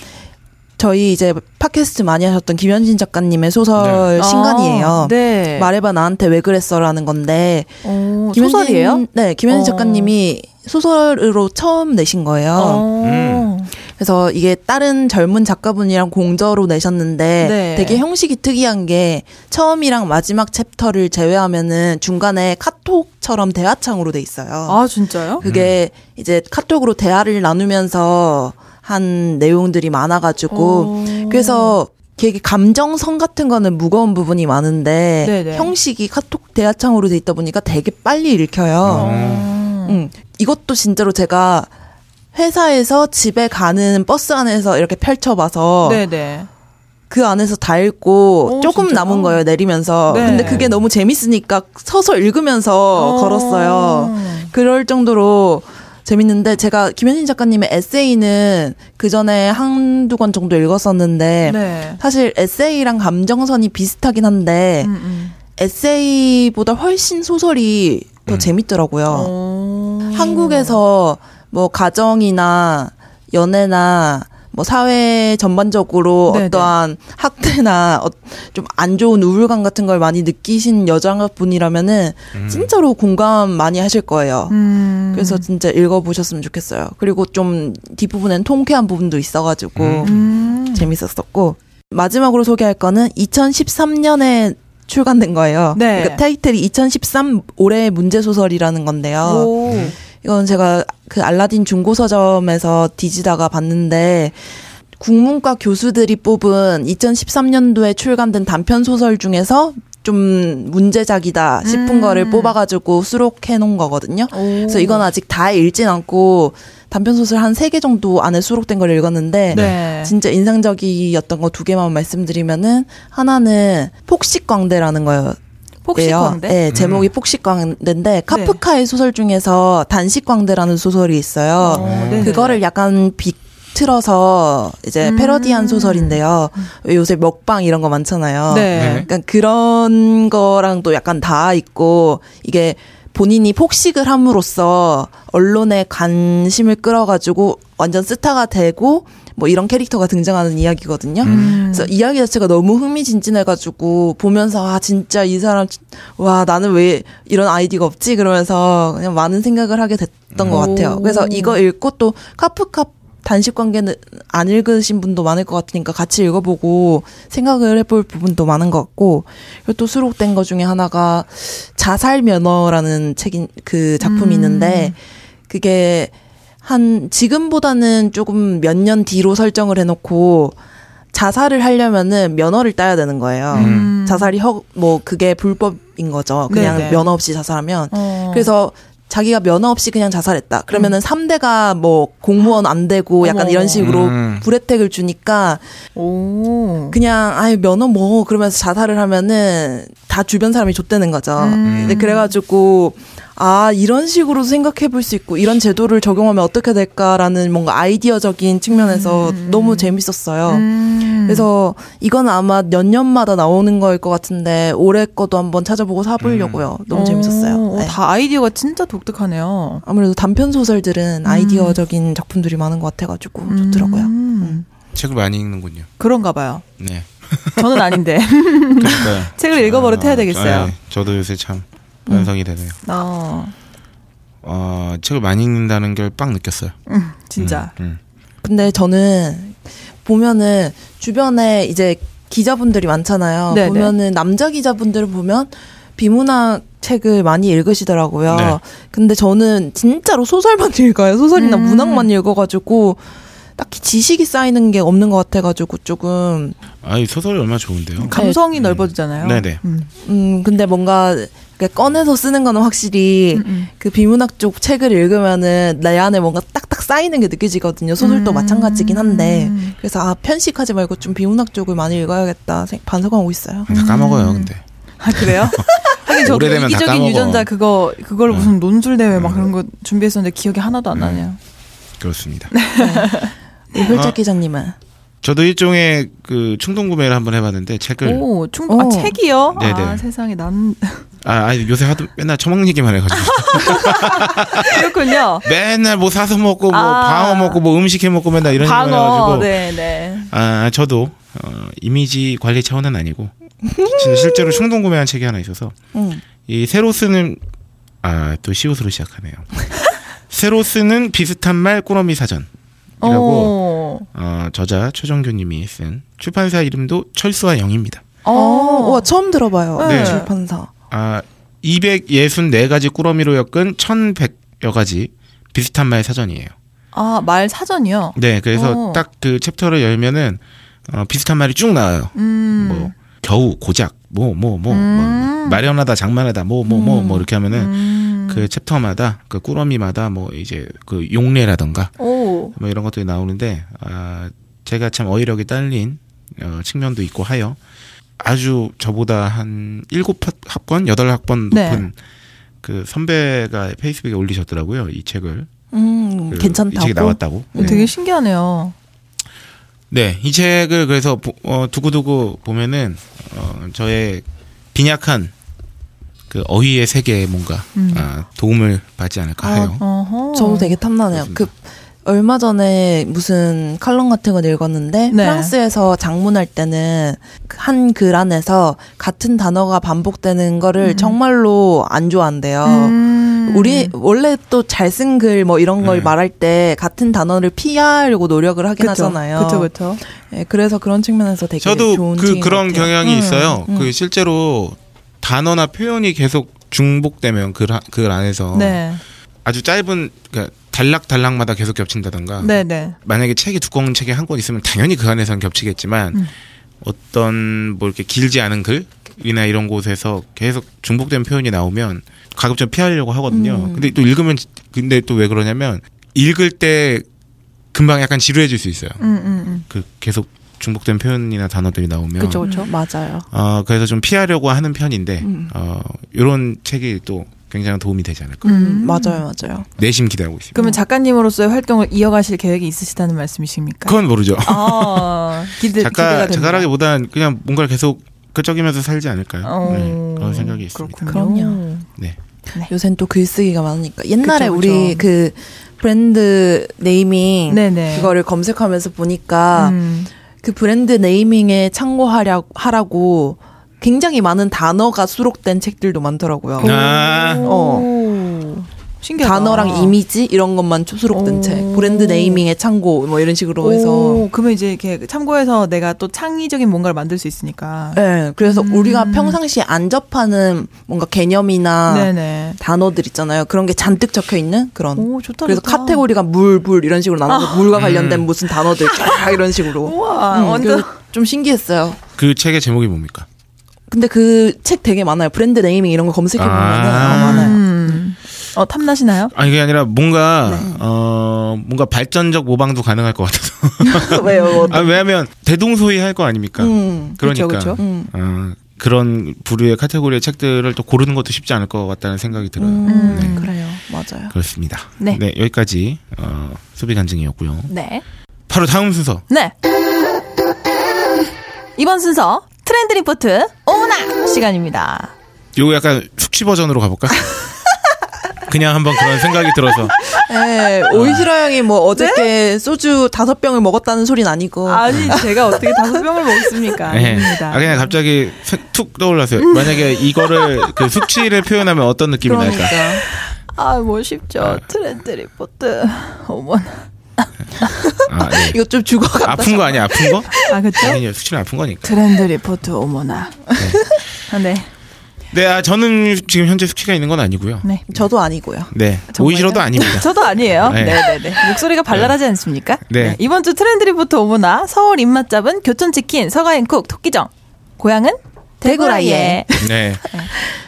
[0.81, 5.07] 저희 이제 팟캐스트 많이 하셨던 김현진 작가님의 소설 아, 신간이에요.
[5.11, 5.59] 네.
[5.59, 9.05] 말해봐 나한테 왜 그랬어라는 건데 어, 김현진- 소설이에요?
[9.13, 9.77] 네, 김현진 어.
[9.77, 12.55] 작가님이 소설으로 처음 내신 거예요.
[12.59, 13.57] 어.
[13.95, 17.75] 그래서 이게 다른 젊은 작가분이랑 공저로 내셨는데 네.
[17.77, 19.21] 되게 형식이 특이한 게
[19.51, 24.49] 처음이랑 마지막 챕터를 제외하면은 중간에 카톡처럼 대화창으로 돼 있어요.
[24.51, 25.41] 아, 진짜요?
[25.41, 28.53] 그게 이제 카톡으로 대화를 나누면서
[28.91, 31.05] 한 내용들이 많아가지고 어.
[31.29, 35.57] 그래서 되게 감정성 같은 거는 무거운 부분이 많은데 네네.
[35.57, 38.77] 형식이 카톡 대화창으로 돼 있다 보니까 되게 빨리 읽혀요.
[38.77, 39.87] 어.
[39.89, 41.65] 음, 이것도 진짜로 제가
[42.37, 46.45] 회사에서 집에 가는 버스 안에서 이렇게 펼쳐봐서 네네.
[47.07, 49.03] 그 안에서 다 읽고 오, 조금 진짜요?
[49.03, 50.25] 남은 거예요 내리면서 네.
[50.27, 54.15] 근데 그게 너무 재밌으니까 서서 읽으면서 걸었어요
[54.53, 55.61] 그럴 정도로
[56.03, 61.95] 재밌는데 제가 김현진 작가님의 에세이는 그 전에 한두 권 정도 읽었었는데 네.
[61.99, 65.33] 사실 에세이랑 감정선이 비슷하긴 한데 음, 음.
[65.59, 68.39] 에세이보다 훨씬 소설이 더 음.
[68.39, 69.05] 재밌더라고요.
[69.27, 70.11] 어.
[70.13, 71.17] 한국에서
[71.49, 72.91] 뭐 가정이나
[73.33, 76.45] 연애나 뭐 사회 전반적으로 네네.
[76.47, 78.09] 어떠한 학대나 어,
[78.53, 82.11] 좀안 좋은 우울감 같은 걸 많이 느끼신 여자분이라면은
[82.49, 84.49] 진짜로 공감 많이 하실 거예요.
[84.51, 85.11] 음.
[85.15, 86.89] 그래서 진짜 읽어보셨으면 좋겠어요.
[86.97, 90.73] 그리고 좀 뒷부분엔 통쾌한 부분도 있어가지고 음.
[90.75, 91.55] 재밌었었고
[91.91, 94.55] 마지막으로 소개할 거는 2013년에
[94.87, 95.75] 출간된 거예요.
[95.77, 96.01] 네.
[96.01, 99.45] 그러니까 타이틀이 2013 올해의 문제 소설이라는 건데요.
[99.47, 99.73] 오.
[100.23, 104.31] 이건 제가 그 알라딘 중고 서점에서 뒤지다가 봤는데
[104.99, 109.73] 국문과 교수들이 뽑은 2013년도에 출간된 단편 소설 중에서
[110.03, 110.15] 좀
[110.71, 112.01] 문제작이다 싶은 음.
[112.01, 114.27] 거를 뽑아가지고 수록해 놓은 거거든요.
[114.31, 116.53] 그래서 이건 아직 다 읽진 않고
[116.89, 120.03] 단편 소설 한 세 개 정도 안에 수록된 걸 읽었는데 네.
[120.05, 125.33] 진짜 인상적이었던 거 두 개만 말씀드리면은 하나는 폭식광대라는 거예요.
[125.83, 126.47] 폭식광대?
[126.47, 131.75] 네, 제목이 폭식광대인데 카프카의 소설 중에서 단식광대라는 소설이 있어요.
[131.79, 132.23] 어, 네네.
[132.23, 133.33] 그거를 약간 비
[133.73, 135.15] 틀어서 이제 음.
[135.15, 136.49] 패러디한 소설인데요.
[136.89, 138.53] 요새 먹방 이런 거 많잖아요.
[138.55, 138.97] 네.
[139.01, 142.75] 약간 그런 거랑 또 약간 닿아 있고 이게
[143.13, 151.23] 본인이 폭식을 함으로써 언론의 관심을 끌어가지고 완전 스타가 되고 뭐 이런 캐릭터가 등장하는 이야기거든요.
[151.23, 151.71] 음.
[151.71, 155.67] 그래서 이야기 자체가 너무 흥미진진해가지고 보면서 아 진짜 이 사람
[156.17, 160.97] 와 나는 왜 이런 아이디가 없지 그러면서 그냥 많은 생각을 하게 됐던 것 같아요.
[160.97, 161.01] 오.
[161.01, 162.85] 그래서 이거 읽고 또 카프카
[163.23, 163.93] 단식 관계는
[164.29, 169.25] 안 읽으신 분도 많을 것 같으니까 같이 읽어보고 생각을 해볼 부분도 많은 것 같고
[169.63, 171.23] 그리고 또 수록된 것 중에 하나가
[171.75, 174.31] 자살 면허라는 책인 그 작품이 음.
[174.31, 174.93] 있는데
[175.47, 176.09] 그게
[176.61, 180.51] 한 지금보다는 조금 몇 년 뒤로 설정을 해놓고
[181.11, 183.55] 자살을 하려면은 면허를 따야 되는 거예요.
[183.57, 184.05] 음.
[184.07, 186.47] 자살이 허, 뭐 그게 불법인 거죠.
[186.53, 186.91] 그냥 네네.
[186.91, 187.89] 면허 없이 자살하면.
[187.91, 188.29] 어.
[188.33, 188.71] 그래서
[189.09, 190.61] 자기가 면허 없이 그냥 자살했다.
[190.67, 193.47] 그러면은 삼대가 뭐 공무원 안 되고 약간 음.
[193.47, 193.51] 어머.
[193.51, 194.39] 이런 식으로 음.
[194.41, 195.59] 불혜택을 주니까
[195.95, 196.89] 오.
[196.91, 201.37] 그냥 아예 면허 뭐 그러면서 자살을 하면은 다 주변 사람이 좆되는 거죠.
[201.39, 201.77] 음.
[201.81, 202.93] 근데 그래가지고
[203.43, 209.31] 아 이런 식으로 생각해 볼 수 있고 이런 제도를 적용하면 어떻게 될까라는 뭔가 아이디어적인 측면에서
[209.49, 210.49] 너무 재밌었어요.
[210.51, 211.23] 음.
[211.25, 216.79] 그래서 이건 아마 몇 년마다 나오는 거일 것 같은데 올해 거도 한번 찾아보고 사보려고요.
[216.87, 217.55] 너무 재밌었어요.
[217.55, 217.87] 오, 네.
[217.87, 219.81] 다 아이디어가 진짜 독특하네요.
[219.85, 224.01] 아무래도 단편 소설들은 아이디어적인 작품들이 많은 것 같아가지고 좋더라고요.
[224.03, 224.65] 음.
[224.93, 225.83] 책을 많이 읽는군요.
[225.97, 226.61] 그런가 봐요.
[226.77, 227.01] 네.
[227.59, 228.19] 저는 아닌데.
[228.29, 230.65] 그러니까 책을 읽어버릇 해야 되겠어요.
[230.67, 231.63] 네, 저도 요새 참
[232.05, 232.69] 반성이 되네요.
[232.87, 233.45] 어,
[234.43, 236.71] 어, 책을 많이 읽는다는 걸 빡 느꼈어요.
[236.89, 237.71] 음, 진짜.
[237.79, 237.99] 음.
[238.41, 239.55] 근데 저는
[240.03, 241.95] 보면은 주변에 이제
[242.29, 243.53] 기자분들이 많잖아요.
[243.53, 243.67] 네네.
[243.69, 245.49] 보면은 남자 기자분들을 보면
[245.95, 248.35] 비문학 책을 많이 읽으시더라고요.
[248.37, 248.57] 네.
[248.89, 251.17] 근데 저는 진짜로 소설만 읽어요.
[251.17, 251.63] 소설이나 음.
[251.63, 252.95] 문학만 읽어가지고
[253.55, 258.09] 딱히 지식이 쌓이는 게 없는 것 같아가지고 조금 아이 소설이 얼마나 좋은데요.
[258.09, 259.27] 감성이 넓어지잖아요.
[259.27, 259.59] 네네.
[259.65, 259.81] 음.
[260.09, 261.15] 음 근데 뭔가
[261.67, 263.67] 꺼내서 쓰는 거는 확실히 음, 음.
[263.77, 267.95] 그 비문학 쪽 책을 읽으면은 내 안에 뭔가 딱딱 쌓이는 게 느껴지거든요.
[267.95, 268.33] 소설도 음.
[268.35, 273.65] 마찬가지긴 한데 그래서 아 편식하지 말고 좀 비문학 쪽을 많이 읽어야겠다 생- 반성하고 있어요.
[273.67, 274.55] 다 까먹어요, 근데.
[274.97, 275.49] 아 그래요?
[276.05, 277.09] 하긴 저도 오래되면 다 이기적인 까먹어.
[277.09, 278.37] 유전자 그거 그걸 네.
[278.37, 279.33] 무슨 논술 대회 막 음.
[279.35, 281.33] 그런 거 준비했었는데 기억이 하나도 안 나네요.
[281.99, 282.49] 그렇습니다.
[283.73, 284.13] 우리 홀짝 아.
[284.13, 284.73] 기자님은
[285.21, 288.89] 저도 일종의 그 충동 구매를 한번 해봤는데 책을 오, 충동 아 오.
[288.89, 289.55] 책이요?
[289.59, 289.79] 그 네네.
[289.79, 290.73] 아 세상에 난
[291.23, 293.21] 아 아니, 요새 하도 맨날 처먹는 얘기만 해가지고
[294.81, 295.39] 그렇군요.
[295.47, 297.13] 맨날 뭐 사서 먹고 뭐 아.
[297.13, 300.17] 방어 먹고 뭐 음식 해 먹고 맨날 이런 얘기만 방어, 해가지고 네, 네.
[300.31, 301.11] 아 저도
[301.43, 301.49] 어,
[301.81, 303.29] 이미지 관리 차원은 아니고
[303.75, 306.19] 진짜 실제로 충동 구매한 책이 하나 있어서 음.
[306.47, 307.35] 이 새로 쓰는
[308.01, 309.33] 아 또 시옷으로 시작하네요.
[310.29, 312.47] 새로 쓰는 비슷한 말 꾸러미 사전이라고
[313.01, 313.70] 어,
[314.13, 318.01] 어, 저자 최정규님이 쓴 출판사 이름도 철수와 영입니다.
[318.23, 318.31] 어,
[318.91, 319.87] 와 처음 들어봐요.
[319.87, 320.03] 네.
[320.05, 320.67] 출판사.
[320.91, 321.21] 아
[321.63, 325.09] 264가지 꾸러미로 엮은 1100여 가지
[325.53, 326.47] 비슷한 말 사전이에요.
[326.93, 328.13] 아, 말 사전이요?
[328.17, 328.93] 네, 그래서 어.
[328.93, 330.37] 딱그 챕터를 열면은
[330.93, 332.09] 어, 비슷한 말이 쭉 나와요.
[332.17, 332.67] 음.
[332.69, 335.47] 뭐 겨우 고작 뭐 뭐뭐 음.
[335.49, 338.27] 마련하다 장만하다 뭐뭐 뭐 뭐 이렇게 하면은 음.
[338.33, 342.20] 그 챕터마다 그 꾸러미마다 뭐 이제 그 용례라던가 오.
[342.59, 344.29] 뭐 이런 것들이 나오는데 아
[344.65, 345.99] 제가 참 어휘력이 딸린
[346.41, 347.55] 어, 측면도 있고 하여
[348.17, 351.69] 아주 저보다 한 일곱 학- 학번 여덟 학번 네.
[351.69, 351.93] 높은
[352.61, 356.77] 그 선배가 페이스북에 올리셨더라고요 이 책을 음 그 괜찮다고.
[356.77, 358.73] 이 책이 나왔다고 어, 되게 신기하네요.
[359.89, 362.95] 네, 이 책을 그래서 보- 어, 두고두고 보면은
[363.35, 364.21] 어, 저의
[364.73, 365.31] 빈약한
[366.29, 367.93] 그 어휘의 세계에 뭔가 음.
[367.97, 369.75] 아, 도움을 받지 않을까 해요.
[369.81, 370.33] 어허.
[370.37, 371.27] 저도 되게 탐나네요.
[371.33, 371.45] 그
[372.03, 375.23] 얼마 전에 무슨 칼럼 같은 걸 읽었는데 네.
[375.23, 377.13] 프랑스에서 장문할 때는
[377.49, 382.65] 한 글 안에서 같은 단어가 반복되는 거를 정말로 안 좋아한대요.
[382.65, 383.53] 음.
[383.55, 386.03] 우리 원래 또 잘 쓴 글 뭐 이런 걸 네.
[386.03, 389.37] 말할 때 같은 단어를 피하려고 노력을 하긴 하잖아요.
[389.37, 389.97] 그렇죠, 그렇죠.
[390.33, 392.85] 예, 그래서 그런 측면에서 되게 저도 좋은 그 그런 같아요.
[392.85, 393.65] 경향이 음, 있어요.
[393.69, 393.77] 음.
[393.77, 394.71] 그 실제로
[395.19, 398.91] 단어나 표현이 계속 중복되면 글, 하- 글 안에서 네.
[399.43, 402.95] 아주 짧은 그러니까 단락단락마다 계속 겹친다던가 네네.
[403.05, 406.27] 만약에 책이 두꺼운 책이 한 권 있으면 당연히 그 안에서는 겹치겠지만 음.
[406.85, 412.01] 어떤 뭐 이렇게 길지 않은 글이나 이런 곳에서 계속 중복된 표현이 나오면
[412.35, 413.65] 가급 적 피하려고 하거든요.
[413.65, 413.73] 음.
[413.73, 414.37] 근데 또 읽으면
[414.71, 415.79] 근데 또 왜 그러냐면
[416.15, 416.99] 읽을 때
[417.73, 418.89] 금방 약간 지루해질 수 있어요.
[419.01, 419.65] 음, 음, 음.
[419.67, 420.27] 그 계속
[420.59, 422.65] 중복된 표현이나 단어들이 나오면 그쵸, 그쵸.
[422.65, 423.19] 맞아요.
[423.31, 425.49] 어 그래서 좀 피하려고 하는 편인데 음.
[425.53, 425.81] 어
[426.15, 428.49] 요런 책이 또 굉장히 도움이 되지 않을까.
[428.49, 429.65] 음, 맞아요, 맞아요.
[429.77, 430.53] 내심 기대하고 있습니다.
[430.55, 433.89] 그러면 작가님으로서의 활동을 이어가실 계획이 있으시다는 말씀이십니까?
[433.89, 434.37] 그건 모르죠.
[434.47, 436.33] 아, 기대, 기대가 작가 됩니다.
[436.35, 438.01] 작가라기보단 그냥 뭔가를 계속
[438.33, 439.43] 끄적이면서 살지 않을까요?
[439.45, 441.05] 어, 네, 그런 생각이 있습니다.
[441.05, 441.33] 그렇군요.
[441.43, 441.77] 그럼요.
[441.97, 442.15] 네.
[442.71, 444.97] 요새는 또 글쓰기가 많으니까 옛날에 그쵸, 우리 그쵸.
[444.97, 445.31] 그
[445.77, 447.97] 브랜드 네이밍 네네.
[447.97, 450.05] 그거를 검색하면서 보니까 음.
[450.41, 453.37] 그 브랜드 네이밍에 참고하려 하라고
[453.81, 456.61] 굉장히 많은 단어가 수록된 책들도 많더라고요.
[456.69, 457.35] 아.
[457.39, 458.61] 오.
[459.01, 459.33] 신기하다.
[459.33, 461.41] 단어랑 이미지 이런 것만 수록된 오.
[461.41, 461.73] 책.
[461.73, 466.69] 브랜드 네이밍에 참고 뭐 이런 식으로 해서 오, 그러면 이제 이렇게 참고해서 내가 또 창의적인
[466.69, 467.93] 뭔가를 만들 수 있으니까.
[467.95, 468.75] 네, 그래서 음.
[468.75, 472.53] 우리가 평상시에 안 접하는 뭔가 개념이나 네네.
[472.59, 473.45] 단어들 있잖아요.
[473.45, 474.99] 그런 게 잔뜩 적혀 있는 그런.
[474.99, 475.47] 오, 좋다.
[475.47, 475.77] 그래서 좋다.
[475.77, 478.25] 카테고리가 물, 물 이런 식으로 나눠서 물과 관련된 음.
[478.27, 479.81] 무슨 단어들 쫙 이런 식으로.
[479.81, 480.83] 우와, 음, 완전.
[481.11, 481.93] 좀 신기했어요.
[482.15, 483.25] 그 책의 제목이 뭡니까?
[483.91, 485.29] 근데 그 책 되게 많아요.
[485.29, 487.13] 브랜드 네이밍 이런 거 검색해 보면은 아.
[487.13, 487.47] 어, 많아요.
[487.49, 488.15] 음.
[488.55, 489.29] 어, 탐나시나요?
[489.35, 490.73] 아니 그게 아니라 뭔가 네.
[490.79, 494.23] 어 뭔가 발전적 모방도 가능할 것 같아서.
[494.23, 494.67] 왜요?
[494.71, 496.63] 아 왜냐하면 대동소이 할 거 아닙니까?
[496.63, 497.15] 음.
[497.17, 497.83] 그러니까 그쵸, 그쵸.
[497.83, 498.05] 음.
[498.13, 502.69] 어, 그런 부류의 카테고리의 책들을 또 고르는 것도 쉽지 않을 것 같다는 생각이 들어요.
[502.69, 503.41] 음, 네.
[503.41, 503.67] 그래요.
[503.91, 504.29] 맞아요.
[504.29, 504.79] 그렇습니다.
[504.99, 505.17] 네.
[505.21, 507.59] 여기까지 어, 소비 간증이었고요.
[507.69, 508.01] 네.
[508.47, 509.21] 바로 다음 순서.
[509.29, 509.51] 네.
[511.77, 515.09] 이번 순서 트렌드 리포트 오나 시간입니다.
[515.57, 517.07] 요거 약간 숙취 버전으로 가볼까?
[518.49, 519.87] 그냥 한번 그런 생각이 들어서
[520.29, 524.69] 네, 오이시라 형이 뭐 어저께 소주 다섯 병을 먹었다는 소리는 아니고.
[524.69, 526.91] 아니 제가 어떻게 다섯 병을 먹습니까?
[526.93, 527.17] 네.
[527.41, 529.41] 아 그냥 갑자기 세- 툭 떠올랐어요.
[529.41, 532.61] 만약에 이거를 그 숙취를 표현하면 어떤 느낌이 그러니까.
[532.63, 532.91] 날까?
[533.55, 534.59] 아, 뭐 쉽죠.
[534.67, 535.83] 트렌드 리포트.
[536.27, 536.63] 어머나.
[538.11, 538.51] 아, 네.
[538.55, 539.31] 이거 좀 죽어가.
[539.31, 539.83] 아픈 거 아니야?
[539.85, 540.21] 아픈 거?
[540.51, 540.79] 아, 그쵸?
[540.81, 541.81] 당연히 숙취는 아픈 거니까.
[541.87, 543.29] 트렌드 리포트 어머나.
[544.31, 544.55] 아, 네.
[545.33, 547.61] 네, 아, 저는 지금 현재 숙취가 있는 건 아니고요.
[547.63, 547.83] 네.
[547.95, 548.65] 저도 아니고요.
[548.75, 549.27] 네, 정말요?
[549.33, 549.99] 오이시러도 아닙니다.
[550.01, 550.69] 저도 아니에요.
[550.71, 550.83] 네.
[550.83, 551.47] 네, 네, 네.
[551.47, 552.77] 목소리가 발랄하지 않습니까?
[552.89, 553.15] 네.
[553.17, 557.29] 이번 주 트렌드 리포트 오모나 서울 입맛 잡은 교촌치킨 서가앤쿡 토끼정.
[557.77, 558.11] 고향은
[558.61, 559.45] 대구라예.
[559.67, 559.93] 네.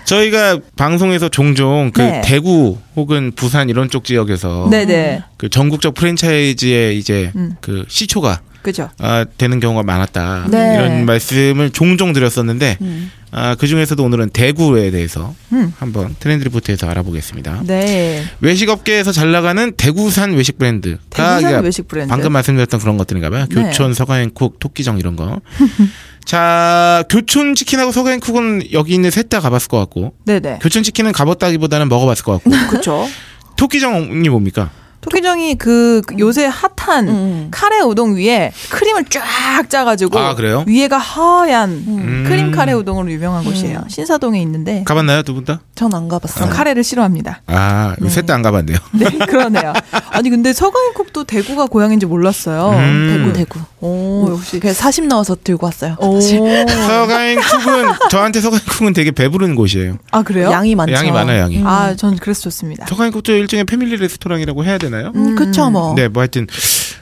[0.06, 2.22] 저희가 방송에서 종종 그 네.
[2.24, 5.24] 대구 혹은 부산 이런 쪽 지역에서 네, 네.
[5.38, 7.56] 그 전국적 프랜차이즈의 이제 음.
[7.62, 8.90] 그 시초가 그죠.
[8.98, 10.48] 아, 되는 경우가 많았다.
[10.50, 10.76] 네.
[10.76, 13.12] 이런 말씀을 종종 드렸었는데 음.
[13.32, 15.74] 아, 그 중에서도 오늘은 대구에 대해서 음.
[15.80, 17.64] 한번 트렌드 리포트에서 알아보겠습니다.
[17.66, 18.24] 네.
[18.40, 22.10] 외식 업계에서 잘 나가는 대구산 외식 브랜드가 대구산 외식 브랜드.
[22.10, 23.48] 방금 말씀드렸던 그런 것들인가 봐요.
[23.50, 23.64] 네.
[23.64, 25.42] 교촌, 서가행쿡, 토끼정 이런 거.
[26.26, 30.60] 자, 교촌 치킨하고 서가행쿡은 여기 있는 셋 다 가봤을 것 같고, 네네.
[30.62, 33.08] 교촌 치킨은 가봤다기보다는 먹어봤을 것 같고, 그쵸.
[33.56, 34.70] 토끼정이 뭡니까?
[35.04, 37.48] 토끼정이 그, 그 요새 핫한 음.
[37.52, 40.64] 카레 우동 위에 크림을 쫙 짜가지고 아, 그래요?
[40.66, 42.26] 위에가 하얀 음.
[42.28, 43.84] 크림 카레 우동으로 유명한 곳이에요.
[43.90, 45.62] 신사동에 있는데 가봤나요, 두 분 다?
[45.76, 46.46] 전 안 가봤어요.
[46.46, 47.42] 전 카레를 싫어합니다.
[47.48, 48.78] 아, 셋 다 안 가봤네요.
[48.94, 49.74] 네, 그러네요.
[50.10, 52.70] 아니 근데 서강국도 대구가 고향인지 몰랐어요.
[52.78, 53.34] 음.
[53.34, 53.60] 대구, 대구.
[53.82, 54.60] 오 역시.
[54.60, 55.96] 그래서 40 넣어서 들고 왔어요.
[56.00, 56.20] 오.
[56.22, 59.98] 서가행쿡은, 저한테 서가행쿡은 되게 배부른 곳이에요.
[60.12, 60.50] 아 그래요?
[60.52, 60.94] 양이 많죠.
[60.94, 61.58] 양이 많아요, 양이.
[61.60, 61.68] 음.
[61.68, 62.86] 아, 전 그래서 좋습니다.
[62.88, 65.12] 서가행국도 일종의 패밀리 레스토랑이라고 해야 되나 요?
[65.16, 65.94] 음, 그쵸, 뭐.
[65.96, 66.48] 네, 뭐 하여튼,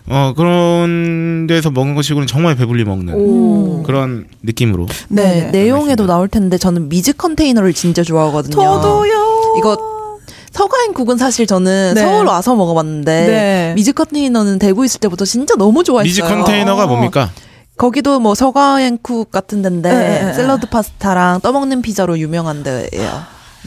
[0.08, 3.84] 어, 그런 데서 먹는 것이고는 정말 배불리 먹는 오.
[3.84, 4.88] 그런 느낌으로.
[5.10, 5.52] 네, 네네.
[5.52, 8.56] 내용에도 나올 텐데 저는 미즈 컨테이너를 진짜 좋아하거든요.
[8.56, 9.56] 저도요.
[9.60, 9.78] 이거
[10.52, 12.02] 서가앤쿡은 사실 저는 네.
[12.02, 13.74] 서울 와서 먹어봤는데 네.
[13.76, 16.10] 미즈 컨테이너는 대구 있을 때부터 진짜 너무 좋아했어요.
[16.10, 17.30] 미즈 컨테이너가 뭡니까?
[17.78, 23.24] 거기도 뭐 서가앤쿡 같은 데인데 네, 네, 샐러드 파스타랑 떠먹는 피자로 유명한 데예요.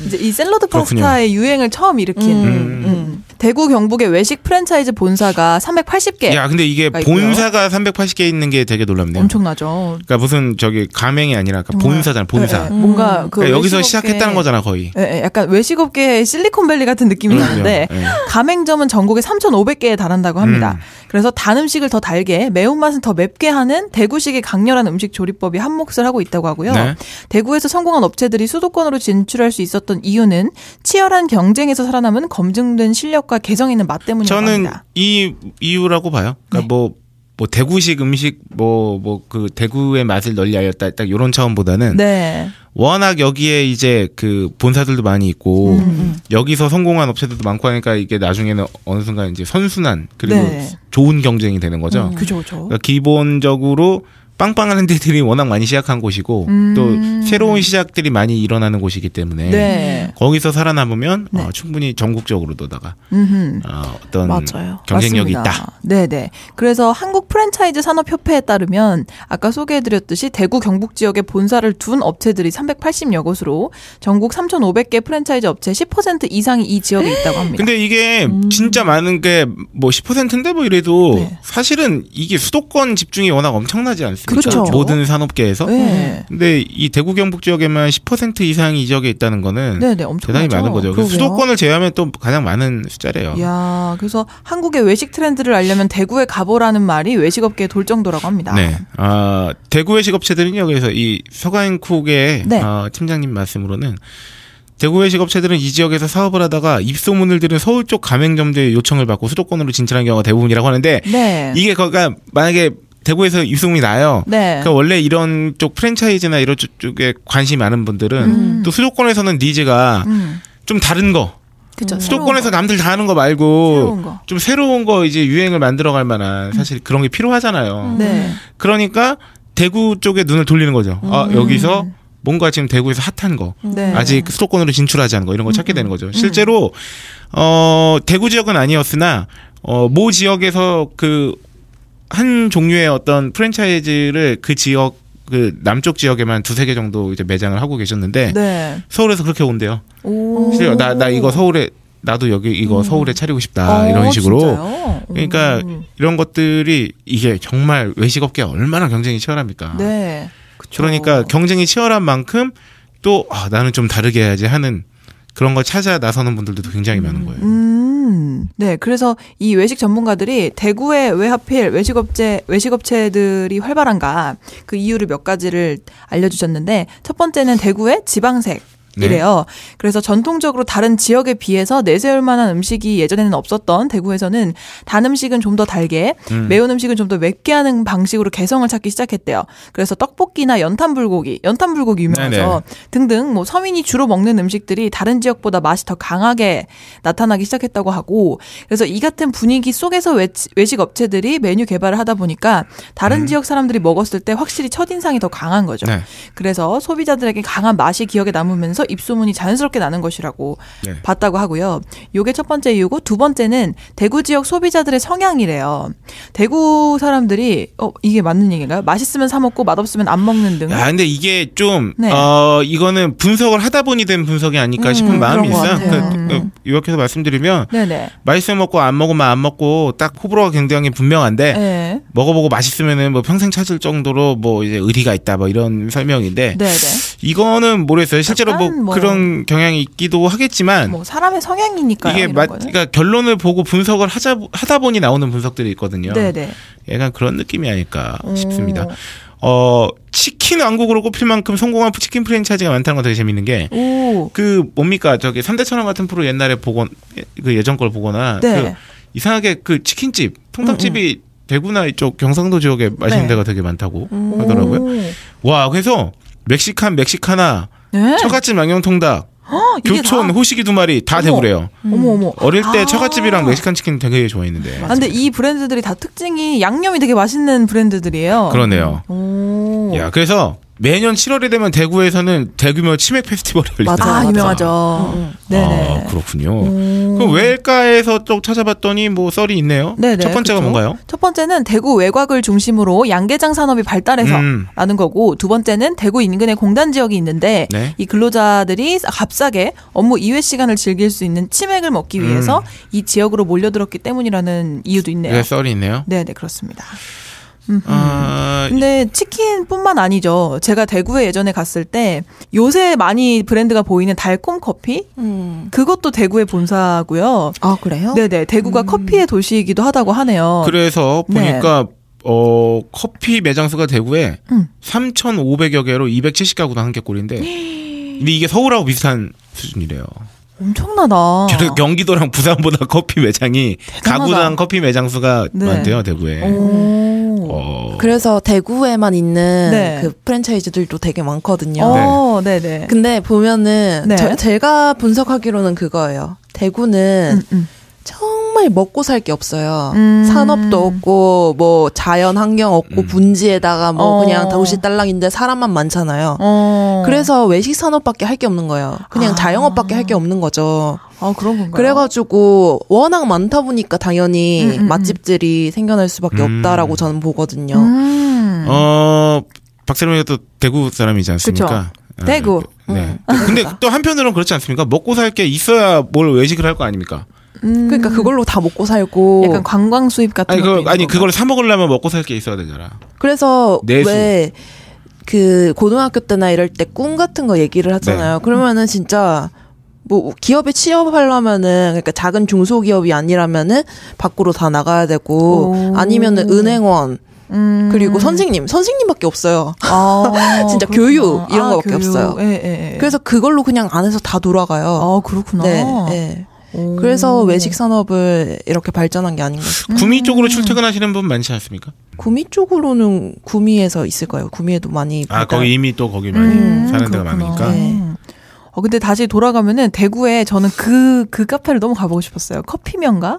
[0.07, 1.03] 이제 이 샐러드 그렇군요.
[1.03, 2.47] 파스타의 유행을 처음 일으킨 음,
[2.87, 3.25] 음.
[3.39, 6.33] 대구 경북의 외식 프랜차이즈 본사가 380개.
[6.35, 7.15] 야, 근데 이게 가 있고요.
[7.17, 9.23] 본사가 380개 있는 게 되게 놀랍네요.
[9.23, 9.99] 엄청나죠.
[10.07, 11.87] 그러니까 무슨 저기 가맹이 아니라 그러니까.
[11.87, 12.65] 본사잖아, 본사.
[12.65, 12.75] 네, 네.
[12.75, 14.93] 뭔가 그 그러니까 여기서 외식업계- 시작했다는 거잖아, 거의.
[14.97, 17.35] 예, 예, 약간 외식업계의 실리콘밸리 같은 느낌이.
[17.35, 18.05] 나는데 예.
[18.29, 20.79] 가맹점은 전국에 3,500개에 달한다고 합니다.
[20.79, 20.81] 음.
[21.09, 26.07] 그래서 단 음식을 더 달게 매운맛은 더 맵게 하는 대구식의 강렬한 음식 조리법이 한 몫을
[26.07, 26.73] 하고 있다고 하고요.
[26.73, 26.95] 네.
[27.29, 30.51] 대구에서 성공한 업체들이 수도권으로 진출할 수 있었 던 이유는
[30.83, 34.85] 치열한 경쟁에서 살아남은 검증된 실력과 개성 있는 맛 때문이라고 저는 합니다.
[34.95, 36.37] 이 이유라고 봐요.
[36.49, 36.67] 그러니까 네.
[36.69, 42.49] 뭐뭐 대구식 음식 뭐 뭐 그 대구의 맛을 널리 알렸다 딱 요런 차원보다는 네.
[42.75, 45.79] 워낙 여기에 이제 그 본사들도 많이 있고
[46.33, 50.69] 여기서 성공한 업체들도 많고 하니까 이게 나중에는 어느 순간 이제 선순환 그리고 네.
[50.91, 52.11] 좋은 경쟁이 되는 거죠.
[52.17, 52.57] 그죠, 그죠.
[52.57, 54.05] 그러니까 기본적으로
[54.39, 56.75] 빵빵한 데들이 워낙 많이 시작한 곳이고 음.
[56.75, 60.13] 또 새로운 시작들이 많이 일어나는 곳이기 때문에 네.
[60.17, 61.43] 거기서 살아남으면 네.
[61.43, 63.61] 어, 충분히 전국적으로도다가 음흠.
[63.69, 64.81] 어, 어떤 맞아요.
[64.87, 65.41] 경쟁력이 맞습니다.
[65.63, 65.73] 있다.
[65.83, 66.31] 네네.
[66.57, 73.73] 그래서 한국 프랜차이즈 산업협회에 따르면 아까 소개해드렸듯이 대구 경북 지역에 본사를 둔 업체들이 380여 곳으로
[74.01, 77.57] 전국 3,500개 프랜차이즈 업체 10% 이상이 이 지역에 있다고 합니다.
[77.59, 81.17] 근데 이게 진짜 많은 게 뭐 10%인데 뭐 이래도 음.
[81.17, 81.39] 네.
[81.43, 84.24] 사실은 이게 수도권 집중이 워낙 엄청나지 않습니까?
[84.27, 84.65] 그렇죠.
[84.73, 85.67] 모든 산업계에서.
[85.67, 86.25] 네.
[86.29, 90.73] 근데 이 대구 경북 지역에만 10% 이상이 이 지역에 있다는 거는 네네, 엄청 대단히 많은
[90.73, 90.93] 거죠.
[90.93, 91.11] 그러게요.
[91.11, 93.37] 수도권을 제외하면 또 가장 많은 숫자래요.
[93.41, 98.55] 야, 그래서 한국의 외식 트렌드를 알려면 대구에 가보라는 말이 외식업계에 돌 정도라고 합니다.
[98.55, 98.79] 네.
[98.97, 100.67] 아, 대구 외식 업체들은요.
[100.67, 102.61] 그래서 이 서가인쿡의 네.
[102.61, 103.97] 어, 팀장님 말씀으로는
[104.79, 109.71] 대구 외식 업체들은 이 지역에서 사업을 하다가 입소문을 들은 서울 쪽 가맹점들의 요청을 받고 수도권으로
[109.73, 111.53] 진출한 경우가 대부분이라고 하는데 네.
[111.57, 112.71] 이게 그러니까 만약에
[113.05, 114.25] 대구에서 입소문이 나요.
[114.27, 114.61] 네.
[114.63, 118.63] 그러니까 원래 이런 쪽 프랜차이즈나 이런 쪽- 쪽에 관심이 많은 분들은 음.
[118.65, 120.41] 또 수도권에서는 니즈가 음.
[120.67, 121.39] 좀 다른 거.
[121.77, 121.99] 그쵸.
[122.01, 122.57] 수도권에서 거.
[122.57, 124.21] 남들 다 하는 거 말고 새로운 거.
[124.27, 127.97] 좀 새로운 거 이제 유행을 만들어갈 만한 사실 그런 게 필요하잖아요.
[127.99, 128.31] 네.
[128.57, 129.17] 그러니까
[129.55, 131.01] 대구 쪽에 눈을 돌리는 거죠.
[131.05, 131.87] 아 여기서
[132.23, 133.73] 뭔가 지금 대구에서 핫한 거 음.
[133.75, 133.93] 네.
[133.95, 136.11] 아직 수도권으로 진출하지 않은 거 이런 걸 찾게 되는 거죠.
[136.13, 136.73] 실제로
[137.33, 139.27] 어 대구 지역은 아니었으나
[139.63, 141.35] 어모 지역에서 그
[142.11, 147.77] 한 종류의 어떤 프랜차이즈를 그 지역 그 남쪽 지역에만 두세 개 정도 이제 매장을 하고
[147.77, 148.83] 계셨는데 네.
[148.89, 149.81] 서울에서 그렇게 온대요.
[150.03, 150.51] 오.
[150.53, 151.71] 실제로 나, 나 이거 서울에
[152.03, 155.03] 나도 여기 이거 서울에 차리고 싶다 어, 이런 식으로 진짜요?
[155.09, 155.85] 그러니까 오.
[155.99, 159.77] 이런 것들이 이게 정말 외식업계 얼마나 경쟁이 치열합니까?
[159.79, 160.29] 네.
[160.77, 162.51] 그러니까 경쟁이 치열한 만큼
[163.01, 164.85] 또 아, 나는 좀 다르게 해야지 하는
[165.35, 167.43] 그런 걸 찾아 나서는 분들도 굉장히 많은 거예요.
[167.43, 167.94] 음,
[168.57, 168.77] 네.
[168.77, 174.37] 그래서 이 외식 전문가들이 대구에 왜 하필 외식업체, 외식업체들이 활발한가
[174.67, 178.74] 그 이유를 몇 가지를 알려주셨는데 첫 번째는 대구의 지방색.
[178.97, 179.45] 이래요.
[179.79, 184.55] 그래서 전통적으로 다른 지역에 비해서 내세울 만한 음식이 예전에는 없었던 대구에서는
[184.85, 186.15] 단 음식은 좀 더 달게,
[186.49, 189.45] 매운 음식은 좀 더 맵게 하는 방식으로 개성을 찾기 시작했대요.
[189.73, 192.37] 그래서 떡볶이나 연탄불고기, 연탄불고기 유명하죠.
[192.37, 192.61] 네네.
[192.91, 196.67] 등등 뭐 서민이 주로 먹는 음식들이 다른 지역보다 맛이 더 강하게
[197.03, 202.65] 나타나기 시작했다고 하고 그래서 이 같은 분위기 속에서 외, 외식 업체들이 메뉴 개발을 하다 보니까
[202.95, 205.87] 다른 지역 사람들이 먹었을 때 확실히 첫 인상이 더 강한 거죠.
[205.87, 206.01] 네.
[206.35, 210.95] 그래서 소비자들에게 강한 맛이 기억에 남으면서 입소문이 자연스럽게 나는 것이라고 네.
[211.03, 211.81] 봤다고 하고요.
[212.15, 215.91] 요게 첫 번째 이유고 두 번째는 대구 지역 소비자들의 성향이래요.
[216.33, 218.83] 대구 사람들이 어 이게 맞는 얘기인가요?
[218.83, 220.71] 맛있으면 사 먹고 맛없으면 안 먹는 등.
[220.71, 222.11] 야, 근데 이게 좀, 네.
[222.11, 225.79] 어, 이거는 분석을 하다 보니 된 분석이 아닐까 싶은 음, 마음이 그런 것 있어요.
[225.79, 226.11] 같아요.
[226.11, 228.11] 그, 그, 요약해서 말씀드리면, 네네.
[228.25, 232.01] 맛있으면 먹고 안 먹으면 안 먹고 딱 호불호가 굉장히 분명한데, 네.
[232.13, 236.73] 먹어보고 맛있으면은 뭐 평생 찾을 정도로 뭐 이제 의리가 있다 뭐 이런 설명인데, 네네.
[237.23, 238.23] 이거는 모르겠어요.
[238.23, 242.13] 실제로 뭐, 뭐- 그런 경향이 있기도 하겠지만, 뭐 사람의 성향이니까요.
[242.13, 242.59] 이게 거는.
[242.59, 246.13] 그러니까 결론을 보고 분석을 하자, 하다 보니 나오는 분석들이 있거든요.
[246.13, 246.51] 네네.
[246.91, 248.35] 약간 그런 느낌이 아닐까 오.
[248.35, 248.87] 싶습니다.
[249.47, 254.31] 어, 치킨 왕국으로 꼽힐 만큼 성공한 치킨 프랜차이즈가 많다는 건 되게 재밌는 게, 오.
[254.33, 256.89] 그 뭡니까 저기 삼대천왕 같은 프로 옛날에 보건
[257.43, 258.63] 그 예전 걸 보거나 네.
[258.63, 258.73] 그
[259.13, 263.29] 이상하게 그 치킨집 통닭집이 대구나 이쪽 경상도 지역에 맛있는 네.
[263.29, 264.09] 데가 되게 많다고
[264.39, 264.81] 하더라고요.
[264.81, 265.51] 오.
[265.51, 266.13] 와 그래서
[266.47, 268.17] 멕시칸 멕시카나 네.
[268.19, 271.25] 처갓집 양념통닭 어, 교촌 다- 호식이 두 마리 다 어머.
[271.27, 271.69] 대구래요.
[271.85, 272.33] 어머 어머.
[272.39, 272.85] 어릴 때 아.
[272.87, 274.81] 처갓집이랑 멕시칸 치킨 되게 좋아했는데.
[274.83, 278.49] 아, 근데 이 브랜드들이 다 특징이 양념이 되게 맛있는 브랜드들이에요.
[278.53, 279.03] 그러네요.
[279.09, 279.93] 오.
[279.97, 283.85] 야 그래서 매년 7월이 되면 대구에서는 대규모 치맥 페스티벌이.
[283.85, 284.29] 맞아, 아, 맞아.
[284.29, 285.33] 유명하죠.
[285.49, 285.65] 네네.
[286.05, 286.51] 아, 그렇군요.
[286.51, 287.15] 오.
[287.17, 289.95] 그럼 왜일까에서 쭉 찾아봤더니 뭐 썰이 있네요.
[289.99, 290.63] 네네, 첫 번째가 그쵸.
[290.63, 290.99] 뭔가요?
[291.07, 294.67] 첫 번째는 대구 외곽을 중심으로 양계장 산업이 발달해서 음.
[294.75, 297.95] 라는 거고 두 번째는 대구 인근에 공단 지역이 있는데 네.
[297.97, 302.65] 이 근로자들이 값싸게 업무 이외 시간을 즐길 수 있는 치맥을 먹기 위해서 음.
[302.91, 305.35] 이 지역으로 몰려들었기 때문이라는 이유도 있네요.
[305.35, 306.03] 왜 썰이 있네요?
[306.07, 306.85] 네, 네, 그렇습니다.
[307.87, 310.59] 아, 근데 치킨뿐만 아니죠.
[310.63, 312.23] 제가 대구에 예전에 갔을 때
[312.55, 315.69] 요새 많이 브랜드가 보이는 달콤 커피 음.
[315.71, 317.53] 그것도 대구의 본사고요.
[317.61, 318.13] 아 그래요?
[318.15, 320.63] 네네 대구가 커피의 도시이기도 하다고 하네요.
[320.67, 321.53] 그래서 네.
[321.53, 321.87] 보니까
[322.25, 324.69] 어 커피 매장 수가 대구에 음.
[324.83, 327.37] 3,500여 개로 270가구당 한 개 꼴인데
[328.19, 330.05] 근데 이게 서울하고 비슷한 수준이래요.
[330.65, 331.47] 엄청나다.
[331.57, 334.19] 그래서 경기도랑 부산보다 커피 매장이 대단하다.
[334.25, 335.67] 가구당 커피 매장 수가 네.
[335.67, 336.43] 많대요 대구에.
[336.43, 337.49] 오.
[337.51, 337.97] 어.
[337.99, 339.99] 그래서 대구에만 있는 네.
[340.03, 341.85] 그 프랜차이즈들도 되게 많거든요.
[341.85, 342.87] 어, 네, 네.
[342.89, 344.17] 근데 보면은 네.
[344.17, 346.37] 저- 제가 분석하기로는 그거예요.
[346.53, 347.69] 대구는 음, 음.
[348.55, 349.93] 정말 먹고 살 게 없어요.
[349.97, 350.25] 음.
[350.33, 353.07] 산업도 없고 뭐 자연 환경 없고 음.
[353.07, 354.21] 분지에다가 뭐 어.
[354.25, 356.37] 그냥 도시 딸랑인데 사람만 많잖아요.
[356.39, 357.03] 어.
[357.05, 358.99] 그래서 외식 산업밖에 할 게 없는 거예요.
[359.11, 359.35] 그냥 아.
[359.35, 360.99] 자영업밖에 할 게 없는 거죠.
[361.21, 361.73] 아, 그런 건가요?
[361.73, 364.89] 그래가지고 워낙 많다 보니까 당연히 음, 음, 음.
[364.89, 366.59] 맛집들이 생겨날 수밖에 음.
[366.59, 367.75] 없다라고 저는 보거든요.
[367.77, 368.67] 음.
[368.69, 369.41] 어
[369.87, 371.91] 박세롬이가 또 대구 사람이지 않습니까?
[372.21, 372.63] 아, 대구.
[372.87, 373.19] 그- 네.
[373.47, 374.85] 근데 또 한편으로는 그렇지 않습니까?
[374.85, 377.25] 먹고 살 게 있어야 뭘 외식을 할 거 아닙니까?
[377.63, 377.89] 음.
[377.89, 381.07] 그러니까 그걸로 다 먹고 살고 약간 관광 수입 같은 아니 그 아니?
[381.07, 382.91] 그걸 사 먹으려면 먹고 살 게 있어야 되잖아.
[383.19, 384.09] 그래서 내수.
[384.11, 384.53] 왜
[385.27, 387.95] 그 고등학교 때나 이럴 때 꿈 같은 거 얘기를 네.
[387.95, 388.41] 하잖아요.
[388.41, 389.49] 그러면은 진짜
[390.03, 393.83] 뭐 기업에 취업하려면은 그러니까 작은 중소기업이 아니라면은
[394.19, 395.97] 밖으로 다 나가야 되고 오.
[395.97, 397.17] 아니면은 은행원
[397.51, 397.89] 음.
[397.91, 399.73] 그리고 선생님 선생님밖에 없어요.
[399.83, 401.07] 아, 진짜 그렇구나.
[401.09, 402.07] 교육 이런 아, 거밖에 교육.
[402.07, 402.37] 없어요.
[402.41, 402.99] 예, 예, 예.
[402.99, 404.87] 그래서 그걸로 그냥 안에서 다 돌아가요.
[404.87, 405.63] 아, 그렇구나.
[405.65, 406.47] 네, 네.
[406.75, 406.97] 오.
[406.97, 409.97] 그래서 외식 산업을 이렇게 발전한 게 아닌가 싶어요.
[409.97, 410.25] 구미 음.
[410.25, 411.93] 쪽으로 출퇴근하시는 분 많지 않습니까?
[412.17, 414.49] 구미 쪽으로는 구미에서 있을 거예요.
[414.49, 417.45] 구미에도 많이 아 발달- 거기 이미 또 거기 많이 음, 사는 데가 그렇구나.
[417.47, 417.71] 많으니까.
[417.73, 418.01] 네.
[418.73, 422.63] 어, 근데 다시 돌아가면은 대구에 저는 그, 그 카페를 너무 가보고 싶었어요.
[422.63, 423.39] 커피면가?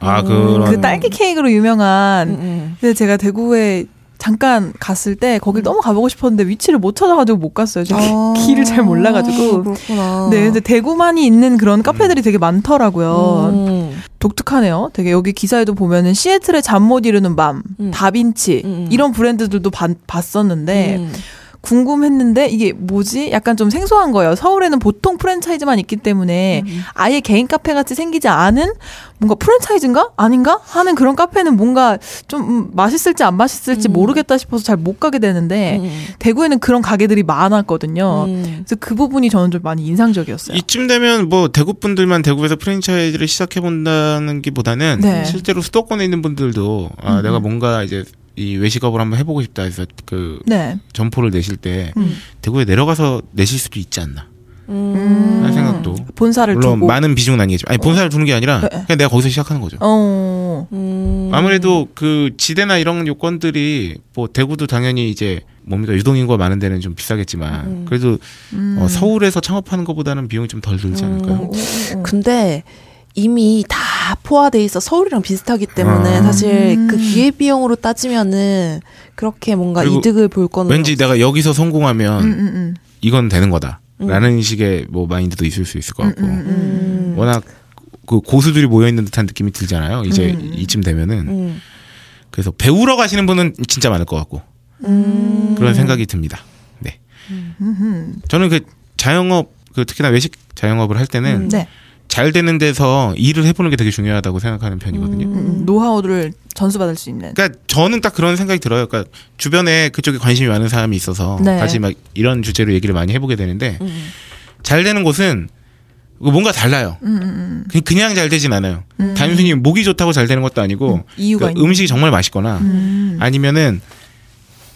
[0.00, 2.28] 아 그런 그 딸기 케이크로 유명한.
[2.28, 2.76] 음, 음.
[2.80, 3.86] 근데 제가 대구에
[4.28, 7.84] 잠깐 갔을 때 거길 너무 가보고 싶었는데 위치를 못 찾아가지고 못 갔어요.
[7.84, 9.62] 제가 아, 길을 잘 몰라가지고.
[9.64, 10.28] 그렇구나.
[10.30, 13.50] 네, 근데 대구만이 있는 그런 카페들이 되게 많더라고요.
[13.52, 14.02] 음.
[14.20, 14.88] 독특하네요.
[14.94, 17.90] 되게 여기 기사에도 보면은 시애틀의 잠 못 이루는 밤, 음.
[17.90, 18.88] 다빈치 음.
[18.90, 21.12] 이런 브랜드들도 바- 봤었는데 음.
[21.64, 23.30] 궁금했는데 이게 뭐지?
[23.32, 24.34] 약간 좀 생소한 거예요.
[24.34, 26.82] 서울에는 보통 프랜차이즈만 있기 때문에 음.
[26.94, 28.72] 아예 개인 카페 같이 생기지 않은
[29.18, 31.98] 뭔가 프랜차이즈인가 아닌가 하는 그런 카페는 뭔가
[32.28, 33.92] 좀 음, 맛있을지 안 맛있을지 음.
[33.92, 36.06] 모르겠다 싶어서 잘 못 가게 되는데 음.
[36.18, 38.24] 대구에는 그런 가게들이 많았거든요.
[38.26, 38.42] 음.
[38.66, 40.56] 그래서 그 부분이 저는 좀 많이 인상적이었어요.
[40.58, 45.24] 이쯤 되면 뭐 대구 분들만 대구에서 프랜차이즈를 시작해 본다는 게보다는 네.
[45.24, 47.22] 실제로 수도권에 있는 분들도 아 음.
[47.22, 48.04] 내가 뭔가 이제
[48.36, 50.78] 이 외식업을 한번 해보고 싶다 해서 그 네.
[50.92, 52.16] 점포를 내실 때 음.
[52.42, 54.26] 대구에 내려가서 내실 수도 있지 않나
[54.68, 55.40] 음.
[55.42, 58.68] 하는 생각도 본사를 물론 두고 많은 비중은 아니겠지만 아니 본사를 두는 게 아니라 네.
[58.68, 59.76] 그냥 내가 거기서 시작하는 거죠.
[59.80, 60.66] 어.
[60.72, 61.30] 음.
[61.32, 67.66] 아무래도 그 지대나 이런 요건들이 뭐 대구도 당연히 이제 뭡니까 유동인구가 많은 데는 좀 비싸겠지만
[67.66, 67.84] 음.
[67.88, 68.18] 그래도
[68.52, 68.78] 음.
[68.80, 71.34] 어, 서울에서 창업하는 것보다는 비용이 좀 덜 들지 않을까요?
[71.34, 72.02] 어, 어, 어.
[72.02, 72.62] 근데
[73.14, 73.78] 이미 다
[74.22, 76.22] 포화돼 있어 서울이랑 비슷하기 때문에 아.
[76.22, 76.98] 사실 그 음.
[76.98, 78.80] 기회 비용으로 따지면은
[79.14, 81.04] 그렇게 뭔가 이득을 볼 거는 왠지 없어.
[81.04, 82.74] 내가 여기서 성공하면 음, 음, 음.
[83.00, 83.80] 이건 되는 거다.
[83.98, 87.14] 라는 식의 뭐 마인드도 있을 수 있을 것 같고 음, 음, 음.
[87.16, 87.44] 워낙
[88.06, 90.02] 그 고수들이 모여 있는 듯한 느낌이 들잖아요.
[90.04, 90.52] 이제 음.
[90.54, 91.60] 이쯤 되면은 음.
[92.30, 94.42] 그래서 배우러 가시는 분은 진짜 많을 것 같고
[94.84, 95.54] 음.
[95.56, 96.40] 그런 생각이 듭니다.
[96.80, 96.98] 네,
[97.30, 98.60] 음, 저는 그
[98.96, 101.48] 자영업 그 특히나 외식 자영업을 할 때는 음.
[101.48, 101.68] 네.
[102.14, 105.26] 잘 되는 데서 일을 해보는 게 되게 중요하다고 생각하는 편이거든요.
[105.26, 105.62] 음, 음.
[105.66, 107.34] 노하우를 전수받을 수 있는.
[107.34, 108.86] 그러니까 저는 딱 그런 생각이 들어요.
[108.86, 111.58] 그러니까 주변에 그쪽에 관심이 많은 사람이 있어서 네.
[111.58, 114.10] 같이 막 이런 주제로 얘기를 많이 해보게 되는데 음.
[114.62, 115.48] 잘 되는 곳은
[116.18, 116.98] 뭔가 달라요.
[117.02, 118.84] 음, 음, 그- 그냥 잘 되진 않아요.
[119.00, 119.14] 음.
[119.18, 121.64] 단순히 목이 좋다고 잘 되는 것도 아니고 이유가 그 있는.
[121.66, 123.16] 음식이 정말 맛있거나 음.
[123.18, 123.80] 아니면은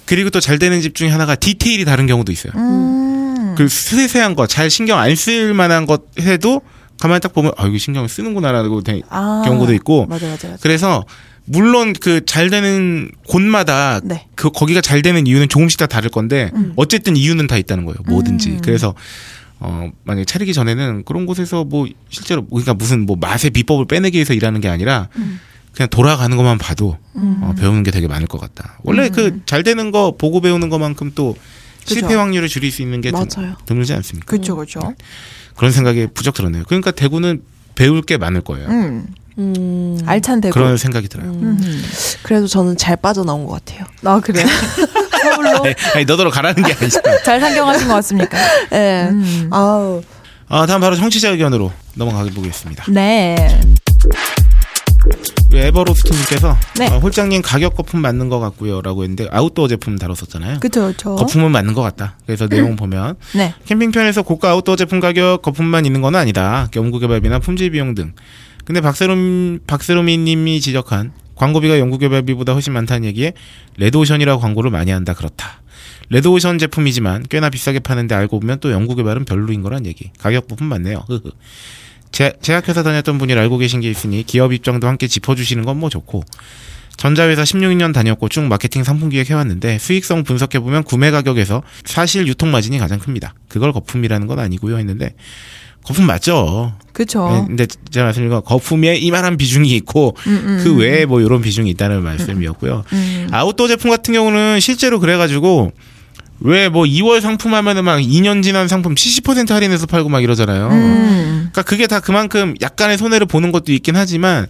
[0.06, 2.52] 그리고 또 잘 되는 집 중에 하나가 디테일이 다른 경우도 있어요.
[2.56, 3.54] 음.
[3.56, 6.62] 그 세세한 거, 잘 신경 안 쓸 만한 것 해도
[7.00, 9.42] 가만히 딱 보면 아 이거 신경을 쓰는구나라고 되- 아.
[9.44, 10.58] 경우도 있고 맞아, 맞아, 맞아.
[10.62, 11.04] 그래서
[11.44, 14.26] 물론 그 잘 되는 곳마다 네.
[14.34, 16.72] 그 거기가 잘 되는 이유는 조금씩 다 다를 건데 음.
[16.76, 17.96] 어쨌든 이유는 다 있다는 거예요.
[18.06, 18.50] 뭐든지.
[18.50, 18.60] 음.
[18.62, 18.94] 그래서
[19.60, 24.34] 어 만약에 차리기 전에는 그런 곳에서 뭐 실제로 그러니까 무슨 뭐 맛의 비법을 빼내기 위해서
[24.34, 25.40] 일하는 게 아니라 음.
[25.72, 27.38] 그냥 돌아가는 것만 봐도 음.
[27.42, 28.78] 어, 배우는 게 되게 많을 것 같다.
[28.82, 29.12] 원래 음.
[29.12, 31.34] 그잘 되는 거 보고 배우는 것만큼 또
[31.82, 31.94] 그죠.
[31.94, 33.56] 실패 확률을 줄일 수 있는 게 드- 맞아요.
[33.64, 34.26] 드물지 않습니까?
[34.26, 34.80] 그렇죠, 그렇죠.
[35.58, 36.64] 그런 생각이 부쩍 들었네요.
[36.66, 37.42] 그러니까 대구는
[37.74, 38.68] 배울 게 많을 거예요.
[38.68, 39.06] 음.
[39.38, 39.98] 음.
[40.06, 40.54] 알찬 대구.
[40.54, 41.30] 그런 생각이 들어요.
[41.30, 41.58] 음.
[41.60, 41.84] 음.
[42.22, 43.84] 그래도 저는 잘 빠져나온 것 같아요.
[44.04, 44.46] 아, 그래요?
[45.20, 47.22] 서울로 아니, 아니 너더러 가라는 게 아니잖아.
[47.24, 48.38] 잘 상경하신 것 같습니까?
[48.72, 49.08] 예.
[49.12, 49.48] 음.
[49.52, 50.02] 아우.
[50.48, 52.84] 아, 다음 바로 청취자 의견으로 넘어가 보겠습니다.
[52.88, 53.60] 네.
[55.52, 56.88] 에버로스트님께서 네.
[56.88, 60.60] 어, 홀장님 가격 거품 맞는 것 같고요라고 했는데 아웃도어 제품 다뤘었잖아요.
[60.60, 60.92] 그쵸.
[61.16, 62.16] 거품은 맞는 것 같다.
[62.26, 63.54] 그래서 내용 보면 네.
[63.66, 66.68] 캠핑편에서 고가 아웃도어 제품 가격 거품만 있는 건 아니다.
[66.74, 68.12] 연구개발비나 품질 비용 등.
[68.64, 73.32] 근데 박세롬 박세롬이님이 지적한 광고비가 연구개발비보다 훨씬 많다는 얘기에
[73.78, 75.62] 레드오션이라고 광고를 많이 한다 그렇다.
[76.10, 80.10] 레드오션 제품이지만 꽤나 비싸게 파는데 알고 보면 또 연구 개발은 별로인 거란 얘기.
[80.18, 81.04] 가격 부분 맞네요.
[82.18, 86.24] 제, 제약회사 다녔던 분이 알고 계신 게 있으니 기업 입장도 함께 짚어주시는 건 뭐 좋고
[86.96, 92.78] 전자회사 16년 다녔고 쭉 마케팅 상품 기획 해왔는데 수익성 분석해보면 구매 가격에서 사실 유통 마진이
[92.78, 93.34] 가장 큽니다.
[93.46, 95.14] 그걸 거품이라는 건 아니고요 했는데
[95.84, 96.74] 거품 맞죠.
[97.30, 101.70] 네, 근데 제가 말씀드린 건 거품에 이만한 비중이 있고 음, 그 외에 뭐 이런 비중이
[101.70, 102.82] 있다는 말씀이었고요.
[103.30, 105.70] 아웃도어 제품 같은 경우는 실제로 그래가지고
[106.40, 110.68] 왜 뭐 2월 상품 하면은 막 2년 지난 상품 70% 할인해서 팔고 막 이러잖아요.
[110.68, 111.48] 음.
[111.52, 114.46] 그러니까 그게 다 그만큼 약간의 손해를 보는 것도 있긴 하지만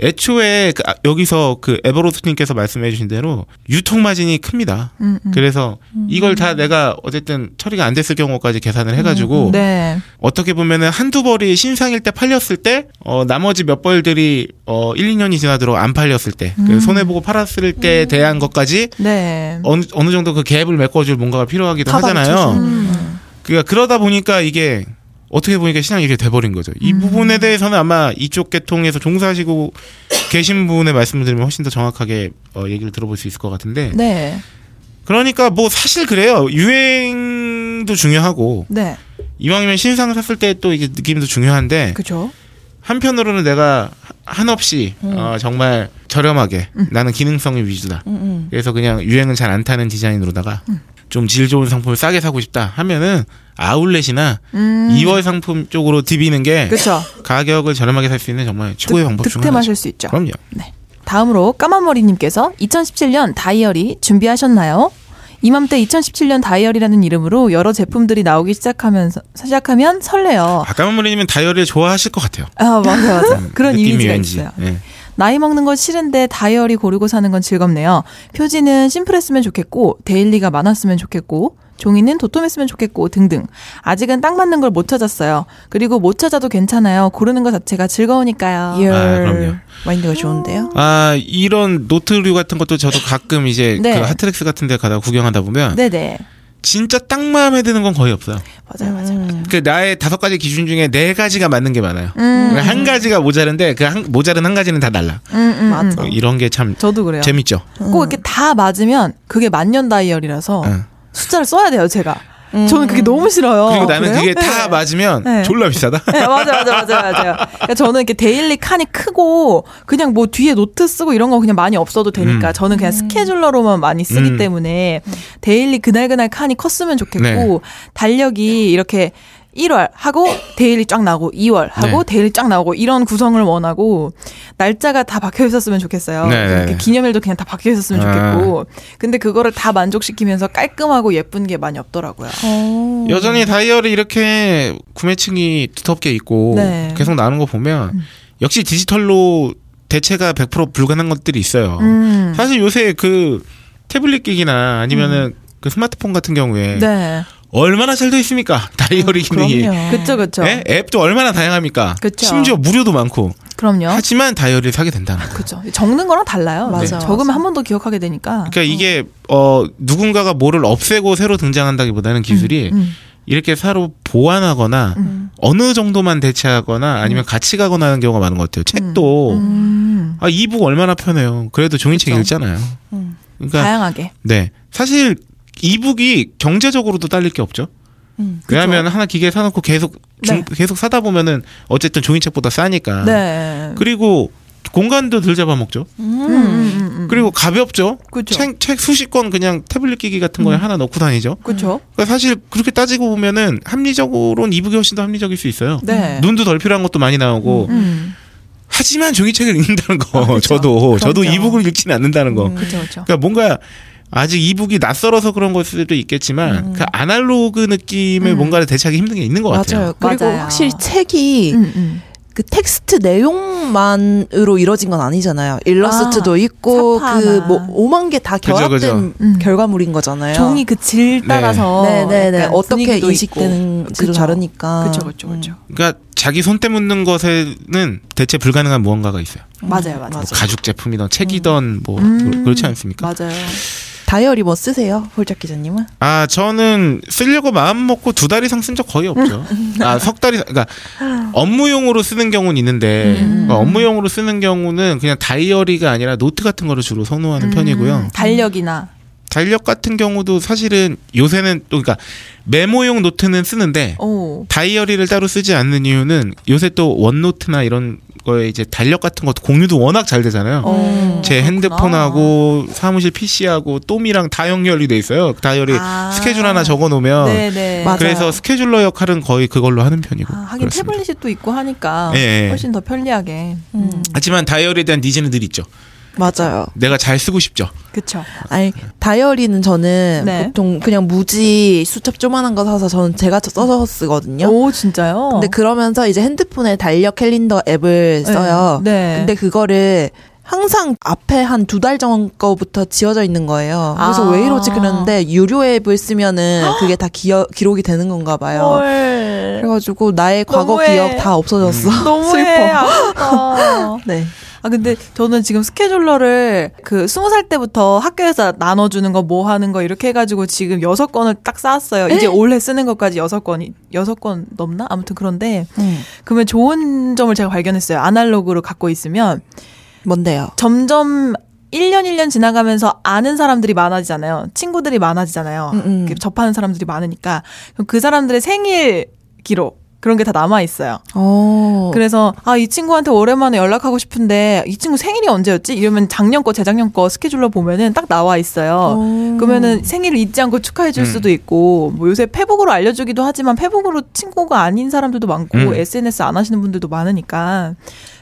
[0.00, 4.92] 애초에 그 아- 여기서 그 에버로스님께서 말씀해주신 대로 유통 마진이 큽니다.
[5.00, 5.30] 음, 음.
[5.32, 5.78] 그래서
[6.08, 9.98] 이걸 다 내가 어쨌든 처리가 안 됐을 경우까지 계산을 해가지고 네.
[10.18, 15.38] 어떻게 보면은 한두 벌이 신상일 때 팔렸을 때, 어, 나머지 몇 벌들이, 어, 1, 2년이
[15.38, 19.58] 지나도록 안 팔렸을 때, 그 손해 보고 팔았을 때에 대한 것까지 네.
[19.62, 22.52] 어느, 어느 정도 그 갭을 메꿔줄 뭔가가 필요하기도 하잖아요.
[22.58, 23.18] 음.
[23.42, 24.84] 그러니까 그러다 보니까 이게
[25.32, 26.72] 어떻게 보니까 시장이 이렇게 돼버린 거죠.
[26.78, 29.72] 이 부분에 대해서는 아마 이쪽 계통에서 종사하시고
[30.30, 33.90] 계신 분의 말씀을 들으면 훨씬 더 정확하게 어, 얘기를 들어볼 수 있을 것 같은데.
[33.94, 34.38] 네.
[35.04, 36.46] 그러니까 뭐 사실 그래요.
[36.50, 38.96] 유행도 중요하고 네.
[39.38, 42.30] 이왕이면 신상 샀을 때 또 이게 느낌도 중요한데 그죠.
[42.82, 43.90] 한편으로는 내가
[44.24, 48.02] 한없이 어, 정말 저렴하게 나는 기능성이 위주다.
[48.06, 48.46] 음, 음.
[48.50, 50.62] 그래서 그냥 유행은 잘 안 타는 디자인으로다가
[51.08, 53.24] 좀 질 좋은 상품을 싸게 사고 싶다 하면은
[53.56, 54.88] 아울렛이나 음.
[54.98, 57.02] 2월 상품 쪽으로 디비는 게 그쵸.
[57.24, 59.40] 가격을 저렴하게 살 수 있는 정말 최고의 방법 중 하나죠.
[59.40, 60.08] 득템하실 수 있죠.
[60.08, 60.30] 그럼요.
[61.04, 64.90] 다음으로 까만머리님께서 2017년 다이어리 준비하셨나요?
[65.44, 70.62] 이맘때 2017년 다이어리라는 이름으로 여러 제품들이 나오기 시작하면서 시작하면 설레요.
[70.66, 72.46] 아 까만 머리님은 다이어리를 좋아하실 것 같아요.
[72.56, 73.40] 아 맞아 맞아.
[73.52, 74.14] 그런 느낌이 이미지가.
[74.44, 74.50] 있어요.
[74.60, 74.76] 예.
[75.16, 78.02] 나이 먹는 건 싫은데 다이어리 고르고 사는 건 즐겁네요.
[78.34, 83.44] 표지는 심플했으면 좋겠고 daily가 많았으면 좋겠고 종이는 도톰했으면 좋겠고 등등.
[83.82, 85.46] 아직은 딱 맞는 걸 못 찾았어요.
[85.68, 87.10] 그리고 못 찾아도 괜찮아요.
[87.10, 88.82] 고르는 것 자체가 즐거우니까요.
[88.84, 89.54] 열 아, 그럼요.
[89.84, 90.70] 마인드가 좋은데요.
[90.74, 93.98] 아 이런 노트류 같은 것도 저도 가끔 이제 네.
[94.00, 96.18] 그 핫트랙스 같은 데 가다 구경하다 보면 네네.
[96.62, 98.38] 진짜 딱 마음에 드는 건 거의 없어요.
[98.68, 99.08] 맞아요 맞아요.
[99.10, 99.44] 음.
[99.50, 102.10] 그 나의 다섯 가지 기준 중에 네 가지가 맞는 게 많아요.
[102.16, 105.20] 음, 한 가지가 모자른데 그 한, 모자른 한 가지는 다 달라.
[105.32, 106.00] 음, 음, 맞아.
[106.02, 106.06] 음.
[106.06, 107.22] 어, 이런 게 참 저도 그래요.
[107.22, 107.62] 재밌죠.
[107.78, 110.84] 꼭 이렇게 다 맞으면 그게 만년 다이어리라서 응.
[111.12, 112.14] 숫자를 써야 돼요, 제가.
[112.52, 113.68] 저는 그게 너무 싫어요.
[113.70, 114.34] 그리고 나는 어, 그래요?
[114.34, 114.40] 그게 네.
[114.40, 115.42] 다 맞으면 네.
[115.42, 115.98] 졸라 비싸다.
[116.12, 117.36] 네, 맞아, 맞아, 맞아, 맞아요.
[117.36, 121.76] 그러니까 저는 이렇게 daily 칸이 크고 그냥 뭐 뒤에 노트 쓰고 이런 거 그냥 많이
[121.76, 122.52] 없어도 되니까 음.
[122.52, 124.36] 저는 그냥 scheduler로만 많이 쓰기 음.
[124.36, 125.00] 때문에
[125.40, 127.58] daily 그날 그날 칸이 컸으면 좋겠고 네.
[127.94, 129.12] 달력이 이렇게
[129.56, 130.26] 1월 하고
[130.56, 132.14] daily 쫙 나오고 2월 하고 네.
[132.14, 134.12] daily 쫙 나오고 이런 구성을 원하고
[134.56, 136.26] 날짜가 다 박혀 있었으면 좋겠어요.
[136.26, 136.54] 네, 네.
[136.54, 138.32] 이렇게 기념일도 그냥 다 박혀 있었으면 아.
[138.32, 138.66] 좋겠고
[138.98, 142.30] 근데 그거를 다 만족시키면서 깔끔하고 예쁜 게 많이 없더라고요.
[142.44, 143.06] 어.
[143.10, 146.94] 여전히 다이어리 이렇게 구매층이 두텁게 있고 네.
[146.96, 148.00] 계속 나오는 거 보면
[148.40, 149.54] 역시 디지털로
[149.88, 151.78] 대체가 100% 불가능한 것들이 있어요.
[151.80, 152.32] 음.
[152.34, 153.44] 사실 요새 그
[153.88, 157.22] 태블릿 기기나 아니면은 그 스마트폰 같은 경우에 네.
[157.52, 158.68] 얼마나 잘 돼 있습니까?
[158.76, 159.60] 다이어리 기능이.
[159.62, 159.90] 그럼요.
[159.90, 160.42] 그쵸, 그쵸.
[160.44, 160.64] 예?
[160.68, 161.96] 앱도 얼마나 다양합니까?
[162.00, 162.26] 그쵸.
[162.26, 163.32] 심지어 무료도 많고.
[163.56, 163.86] 그럼요.
[163.88, 165.36] 하지만 다이어리를 사게 된다는 거예요.
[165.36, 165.62] 그죠.
[165.72, 166.68] 적는 거랑 달라요.
[166.68, 167.36] 맞아요, 적으면 맞아요.
[167.36, 168.48] 한번 더 기억하게 되니까.
[168.50, 172.92] 그러니까 이게 어 누군가가 뭐를 없애고 새로 등장한다기보다는 기술이 음.
[173.26, 174.96] 이렇게 새로 보완하거나
[175.38, 178.64] 어느 정도만 대체하거나 아니면 같이 가거나 하는 경우가 많은 것 같아요.
[178.64, 180.16] 책도 음.
[180.20, 181.48] 아 이북 얼마나 편해요.
[181.52, 182.20] 그래도 종이책 그쵸.
[182.20, 182.58] 읽잖아요.
[182.94, 183.16] 음.
[183.38, 184.10] 그러니까 다양하게.
[184.22, 185.16] 네 사실
[185.62, 187.68] 이북이 경제적으로도 딸릴 게 없죠.
[188.18, 188.42] 음.
[188.48, 190.54] 왜냐하면 하나 기계 사놓고 계속 중- 네.
[190.54, 193.04] 계속 사다 보면은 어쨌든 종이책보다 싸니까.
[193.04, 193.72] 네.
[193.76, 194.30] 그리고
[194.72, 195.86] 공간도 덜 잡아먹죠.
[196.00, 197.08] 음, 음, 음, 음.
[197.08, 197.98] 그리고 가볍죠.
[198.26, 201.36] 책, 책 수십 권 그냥 태블릿 기기 같은 거에 하나 넣고 다니죠.
[201.42, 201.80] 그쵸.
[201.94, 205.80] 그러니까 사실 그렇게 따지고 보면은 합리적으로는 이북이 훨씬 더 합리적일 수 있어요.
[205.82, 206.20] 네.
[206.22, 208.14] 눈도 덜 필요한 것도 많이 나오고 음.
[208.68, 210.40] 하지만 종이책을 읽는다는 거 아.
[210.40, 211.36] 저도 저도 그럼요.
[211.36, 212.48] 이북을 읽지는 않는다는 거.
[212.54, 213.04] 그쵸, 그쵸.
[213.04, 213.58] 그러니까 뭔가
[214.14, 218.36] 아직 이북이 낯설어서 그런 걸 수도 있겠지만 그 아날로그 느낌의 음.
[218.36, 219.80] 뭔가를 대체하기 힘든 게 있는 것 같아요.
[219.80, 219.94] 맞아요.
[219.98, 220.40] 그리고 맞아요.
[220.42, 222.02] 확실히 책이 음, 음.
[222.34, 225.58] 그 텍스트 내용만으로 이루어진 건 아니잖아요.
[225.66, 226.98] 일러스트도 아, 있고.
[226.98, 229.12] 그 뭐 5만 개다 그죠, 결합된 그죠.
[229.20, 229.38] 음.
[229.40, 230.34] 결과물인 거잖아요.
[230.34, 231.82] 종이 그 질 따라서.
[231.84, 234.12] 네 네네 약간 어떻게 분위기도 인식되는지도.
[234.12, 234.84] 다르니까.
[234.90, 235.54] 그쵸, 그쵸, 그쵸.
[235.74, 239.42] 그러니까 자기 손 때 묻는 것에는 대체 불가능한 무언가가 있어요.
[239.62, 240.10] 맞아요, 맞아요.
[240.12, 242.44] 뭐 가죽 제품이든 책이든 뭐 음.
[242.44, 243.06] 그렇지 않습니까?
[243.18, 243.32] 맞아요.
[244.12, 245.86] 다이어리 뭐 쓰세요, 홀짝 기자님은?
[246.00, 249.42] 아 저는 쓰려고 마음 먹고 두 달 이상 쓴 적 거의 없죠.
[249.80, 250.66] 아석 달 이상 그러니까
[251.32, 253.28] 업무용으로 쓰는 경우는 있는데 음.
[253.30, 257.96] 그러니까 업무용으로 쓰는 경우는 그냥 다이어리가 아니라 노트 같은 거를 주로 선호하는 편이고요.
[257.96, 258.88] 음, 달력이나.
[259.32, 261.96] 달력 같은 경우도 사실은 요새는 또 그러니까
[262.44, 264.44] 메모용 노트는 쓰는데 오.
[264.50, 269.80] 다이어리를 따로 쓰지 않는 이유는 요새 또 OneNote나 이런 거에 이제 달력 같은 것도 공유도
[269.80, 270.62] 워낙 잘 되잖아요.
[270.66, 271.42] 어, 제.
[271.42, 275.32] 핸드폰하고 사무실 PC하고 또미랑 다 연결이 돼 있어요.
[275.32, 276.10] 다이어리 아.
[276.12, 277.84] 스케줄 하나 적어 놓으면 네네.
[277.84, 277.98] 맞아요.
[277.98, 280.32] 그래서 scheduler 역할은 거의 그걸로 하는 편이고.
[280.32, 280.92] 아, 하긴 그렇습니다.
[280.92, 282.48] 태블릿이 또 있고 하니까 예, 예.
[282.50, 283.56] 훨씬 더 편리하게.
[283.74, 284.02] 음.
[284.12, 285.62] 하지만 다이어리에 대한 needs는 늘 있죠.
[286.16, 286.66] 맞아요.
[286.74, 287.68] 내가 잘 쓰고 싶죠.
[287.92, 288.22] 그쵸.
[288.48, 290.44] 아니 다이어리는 저는 네.
[290.46, 294.46] 보통 그냥 무지 수첩 조만한 거 사서 저는 제가 써서 쓰거든요.
[294.48, 295.30] 오 진짜요?
[295.32, 298.80] 근데 그러면서 이제 핸드폰에 달력 캘린더 앱을 써요.
[298.84, 299.16] 네.
[299.18, 300.10] 근데 그거를
[300.42, 303.94] 항상 앞에 한 두 달 전 거부터 지워져 있는 거예요.
[303.98, 304.30] 그래서 아.
[304.30, 308.62] 왜 이러지 그랬는데 유료 앱을 쓰면은 그게 다 기어, 기록이 되는 건가 봐요.
[308.80, 309.58] 헐.
[309.62, 310.92] 그래가지고 나의 과거 너무해.
[310.94, 311.90] 기억 다 없어졌어.
[312.04, 312.76] 너무해 슬퍼.
[312.76, 313.96] 아깝다.
[314.06, 314.24] 네.
[314.62, 319.82] 아 근데 저는 지금 스케줄러를 그 스무 살 때부터 학교에서 나눠주는 거 뭐 하는 거
[319.82, 322.08] 이렇게 해가지고 지금 여섯 건을 딱 쌓았어요.
[322.14, 325.98] 이제 올해 쓰는 것까지 여섯 건이 여섯 건 넘나 아무튼 그런데 음.
[326.24, 327.98] 그러면 좋은 점을 제가 발견했어요.
[327.98, 329.40] 아날로그로 갖고 있으면
[330.04, 330.50] 뭔데요?
[330.56, 331.32] 점점
[331.72, 334.48] 1년 1년 지나가면서 아는 사람들이 많아지잖아요.
[334.54, 335.70] 친구들이 많아지잖아요.
[335.74, 336.14] 음, 음.
[336.16, 337.42] 접하는 사람들이 많으니까
[337.74, 339.06] 그럼 그 사람들의 생일
[339.44, 340.98] 기록 그런 게 다 남아 있어요.
[341.14, 341.90] 어.
[341.94, 345.74] 그래서 아 이 친구한테 오랜만에 연락하고 싶은데 이 친구 생일이 언제였지?
[345.74, 348.96] 이러면 작년 거 재작년 거 스케줄러 보면은 딱 나와 있어요.
[348.98, 349.36] 어.
[349.38, 351.06] 그러면은 생일을 잊지 않고 축하해 줄 음.
[351.06, 355.74] 수도 있고 뭐 요새 페북으로 알려주기도 하지만 페북으로 친구가 아닌 사람들도 많고 음.
[355.74, 357.74] SNS 안 하시는 분들도 많으니까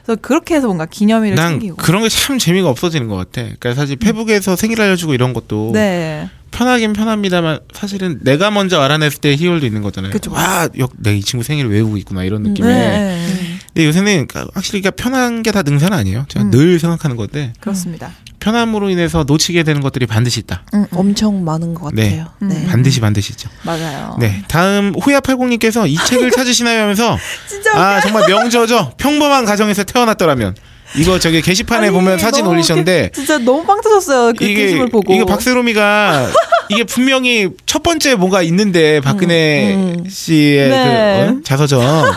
[0.05, 3.41] 그래서 그렇게 해서 뭔가 기념일을 난 챙기고 그런 게 참 재미가 없어지는 것 같아.
[3.43, 6.29] 그러니까 사실 페북에서 생일 알려주고 이런 것도 네.
[6.51, 10.11] 편하긴 편합니다만 사실은 내가 먼저 알아냈을 때 희열도 있는 거잖아요.
[10.11, 10.31] 그쵸.
[10.31, 12.67] 와, 내가 이 친구 생일 외우고 있구나 이런 느낌에.
[12.67, 13.25] 네.
[13.73, 16.25] 근데 요새는 그러니까 확실히 그러니까 편한 게 다 능사는 아니에요.
[16.27, 16.51] 제가 음.
[16.51, 18.11] 늘 생각하는 건데 그렇습니다.
[18.41, 20.63] 편함으로 인해서 놓치게 되는 것들이 반드시 있다.
[20.73, 20.97] 음, 음.
[20.97, 22.09] 엄청 많은 것 네.
[22.09, 22.25] 같아요.
[22.41, 22.49] 음.
[22.49, 22.65] 네.
[22.67, 23.49] 반드시 반드시 있죠.
[23.61, 24.17] 맞아요.
[24.19, 24.43] 네.
[24.49, 27.17] 다음 호야팔공님께서 이 책을 찾으시나요 하면서
[27.47, 28.93] 진짜 아 정말 명저죠.
[28.97, 30.55] 평범한 가정에서 태어났더라면
[30.95, 34.33] 이거 저기 게시판에 아니, 보면 사진 너무 올리셨는데 진짜 너무 빵 터졌어요.
[34.33, 35.13] 그 이게 게시물 보고.
[35.13, 36.27] 이게 박세롬이가
[36.69, 40.03] 이게 분명히 첫 번째 뭔가 있는데 박근혜 음.
[40.09, 41.25] 씨의 네.
[41.29, 41.41] 그 어?
[41.43, 42.11] 자서전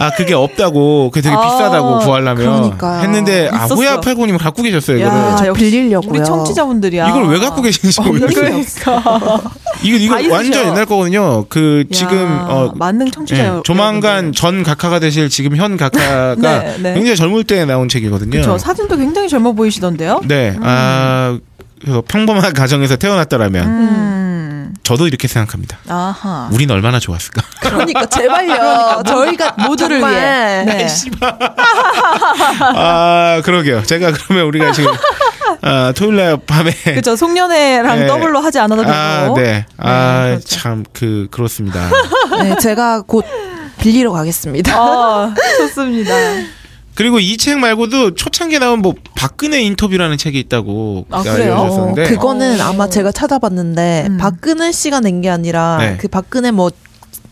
[0.00, 3.02] 아 그게 없다고 그게 되게 아, 비싸다고 구하려면 그러니까요.
[3.02, 3.74] 했는데 아 있었어.
[3.74, 6.10] 호야 팔공님 갖고 계셨어요 야, 이거를 빌리려고요.
[6.10, 7.08] 우리 청취자분들이야.
[7.10, 8.34] 이걸 왜 갖고 계신지 모르겠어요.
[8.34, 9.40] 그러니까.
[9.84, 10.34] 이거 이거 다 있으셔.
[10.34, 11.44] 완전 옛날 거거든요.
[11.50, 13.44] 그 지금 야, 어 만능 청취자.
[13.58, 16.94] 예, 조만간 전 각하가 되실 지금 현 각하가 네, 네.
[16.94, 18.40] 굉장히 젊을 때 나온 책이거든요.
[18.42, 20.22] 저 사진도 굉장히 젊어 보이시던데요.
[20.26, 21.38] 네, 아
[21.82, 24.29] 그래서 평범한 가정에서 태어났더라면 음.
[24.90, 25.78] 저도 이렇게 생각합니다.
[25.88, 26.48] 아하.
[26.52, 27.42] 우린 얼마나 좋았을까.
[27.62, 29.04] 그러니까 제발요.
[29.06, 30.64] 저희가 모두를 위해.
[30.64, 30.88] 네.
[32.74, 33.84] 아 그러게요.
[33.84, 34.92] 제가 그러면 우리가 지금
[35.62, 38.06] 아, 토요일 날 밤에 그죠 송년회랑 네.
[38.08, 38.92] 더블로 하지 않아도 되고.
[38.92, 39.42] 아, 네.
[39.42, 40.48] 네, 아, 그렇죠.
[40.48, 41.88] 참, 그, 그렇습니다.
[42.42, 43.24] 네, 제가 곧
[43.78, 44.74] 빌리러 가겠습니다.
[44.74, 46.12] 아, 좋습니다.
[47.00, 51.94] 그리고 이 책 말고도 초창기에 나온 뭐, 박근혜 인터뷰라는 책이 있다고 아, 그래요?
[52.06, 52.64] 그거는 어.
[52.64, 54.18] 아마 제가 찾아봤는데 음.
[54.18, 55.96] 박근혜 씨가 낸 게 아니라 네.
[55.98, 56.70] 그 박근혜 뭐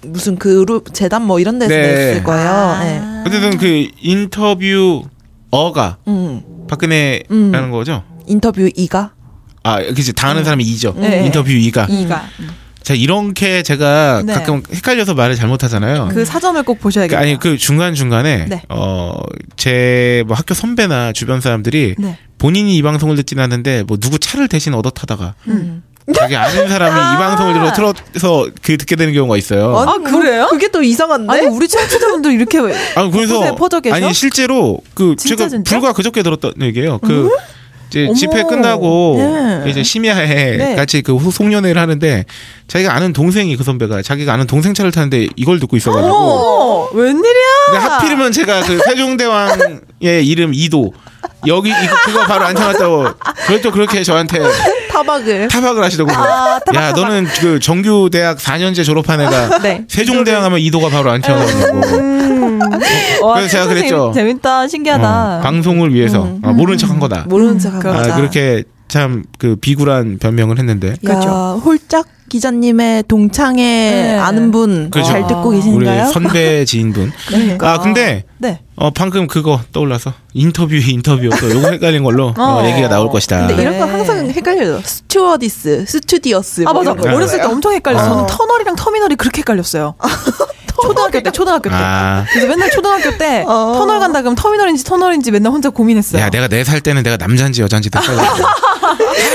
[0.03, 1.83] 무슨 그룹 재단 뭐 이런 데서 네.
[1.83, 2.49] 냈을 거예요.
[2.51, 2.83] 아.
[2.83, 3.03] 네.
[3.27, 5.03] 어쨌든 그 인터뷰
[5.51, 6.41] 어가 음.
[6.69, 7.71] 박근혜라는 음.
[7.71, 8.05] 거죠.
[8.27, 9.13] 인터뷰 이가
[9.65, 10.15] 아, 그치.
[10.15, 10.95] 당하는 사람이 이죠.
[10.97, 11.27] 네.
[11.27, 11.87] 인터뷰 이가.
[11.91, 12.25] 이가
[12.89, 14.33] 자, 이렇게 제가 네.
[14.33, 16.09] 가끔 헷갈려서 말을 잘못하잖아요.
[16.11, 17.21] 그 사전을 꼭 보셔야겠다.
[17.21, 18.63] 아니 그 중간 중간에 네.
[18.71, 22.17] 어제 뭐 학교 선배나 주변 사람들이 네.
[22.39, 25.83] 본인이 이 방송을 듣진 않는데 뭐 누구 차를 대신 얻어 타다가 음.
[26.15, 29.77] 자기 아는 사람이 이 방송을 들어 틀어서 그 듣게 되는 경우가 있어요.
[29.77, 30.47] 아, 그래요?
[30.49, 31.31] 그게 또 이상한데?
[31.31, 33.97] 아니 우리 청취자분들 이렇게 아 그래서 곳곳에 퍼져 계셔?
[33.97, 35.77] 아니 실제로 그 진짜, 제가 진짜?
[35.77, 37.01] 불과 그저께 들었던 얘기예요.
[37.01, 37.29] 그
[37.89, 38.15] 이제 어머.
[38.15, 39.71] 집회 끝나고 네.
[39.71, 40.75] 이제 심야에 네.
[40.77, 42.25] 같이 그 후- 송년회를 하는데
[42.67, 47.23] 자기가 아는 동생이 그 선배가 자기가 아는 동생 차를 타는데 이걸 듣고 있어가지고 어, 웬일이야?
[47.67, 50.93] 근데 하필이면 제가 그 세종대왕의 이름 이도
[51.47, 53.05] 여기 이거 그거 바로 앉혀놨다고
[53.43, 54.39] 그걸 또 그렇게 저한테
[55.03, 55.49] 타박을.
[55.49, 56.17] 타박을 하시더군요.
[56.19, 59.85] 아, 타박, 야 너는 그 정규 대학 4년제 졸업한 애가 네.
[59.89, 61.79] 세종대왕 하면 이도가 바로 앉혀놨냐고.
[61.97, 62.61] 음.
[63.23, 64.13] 와, 그래서 제가 진짜 그랬죠.
[64.15, 65.39] 재밌, 다 신기하다.
[65.39, 66.41] 어, 방송을 위해서 음.
[66.45, 67.25] 어, 모르는 척한 거다.
[67.29, 67.99] 모르는 척 그렇죠.
[67.99, 68.13] 하고.
[68.13, 71.61] 아, 그렇게 참 그 비굴한 변명을 했는데 야, 그렇죠.
[71.65, 74.19] 홀짝 기자님의 동창회 네.
[74.19, 75.11] 아는 분 그렇죠.
[75.11, 75.47] 잘 듣고 아.
[75.47, 76.07] 우리 계신가요?
[76.13, 77.13] 선배 지인분.
[77.29, 77.73] 그러니까.
[77.73, 78.61] 아 근데 네.
[78.77, 82.67] 어 방금 그거 떠올라서 인터뷰 인터뷰 또 요거 헷갈린 걸로 어, 어.
[82.69, 83.47] 얘기가 나올 것이다.
[83.49, 83.93] 근데 이런 거 네.
[83.93, 84.81] 항상 헷갈려요.
[84.85, 86.65] 스튜어디스, 스튜디오스.
[86.67, 86.93] 아 뭐 맞아.
[86.93, 87.17] 이런 거.
[87.17, 88.05] 어렸을 때 엄청 헷갈렸어.
[88.05, 88.09] 어.
[88.15, 89.95] 저는 터널이랑 터미널이 그렇게 헷갈렸어요.
[90.83, 91.77] 초등학교 때, 초등학교 때.
[91.77, 92.25] 아.
[92.31, 93.73] 그래서 맨날 초등학교 때 어.
[93.77, 96.23] 터널 간다 그러면 터미널인지 터널인지 맨날 혼자 고민했어요.
[96.23, 98.23] 야, 내가 네 살 때는 내가 남자인지 여자인지도 헷갈려.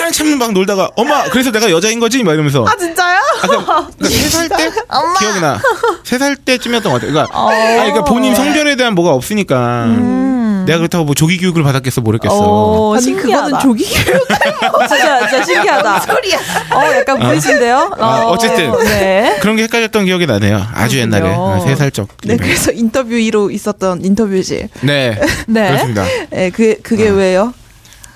[0.04, 2.24] 한참 막 놀다가 엄마 그래서 내가 여자인 거지?
[2.24, 2.66] 막 이러면서.
[2.68, 3.20] 아 진짜요?
[3.44, 4.70] 아까 세살 때
[5.20, 5.60] 기억이 나.
[6.04, 7.12] 세 살 때쯤이었던 것 같아.
[7.12, 9.86] 그러니까, 아니, 그러니까 본인 성별에 대한 뭐가 없으니까.
[10.66, 12.34] 내가 그렇다고 뭐 조기 교육을 받았겠어 모르겠어.
[12.36, 13.46] 어, 아니 신기하다.
[13.46, 14.28] 그거는 조기 교육
[14.88, 16.00] 진짜 진짜 신기하다.
[16.02, 16.38] 소리야.
[16.38, 17.92] 어, 약간 무리신데요?
[18.00, 18.72] 아, 어, 어 쨌든.
[18.84, 19.38] 네.
[19.42, 20.58] 그런 게 헷갈렸던 기억이 나네요.
[20.74, 21.18] 아주 그렇군요.
[21.18, 22.08] 옛날에 아, 세 살적.
[22.24, 25.20] 네 그래서 인터뷰 1호 있었던 인터뷰지 네.
[25.48, 25.68] 네.
[25.68, 26.04] 그렇습니다.
[26.30, 27.54] 네, 그 그게 왜요?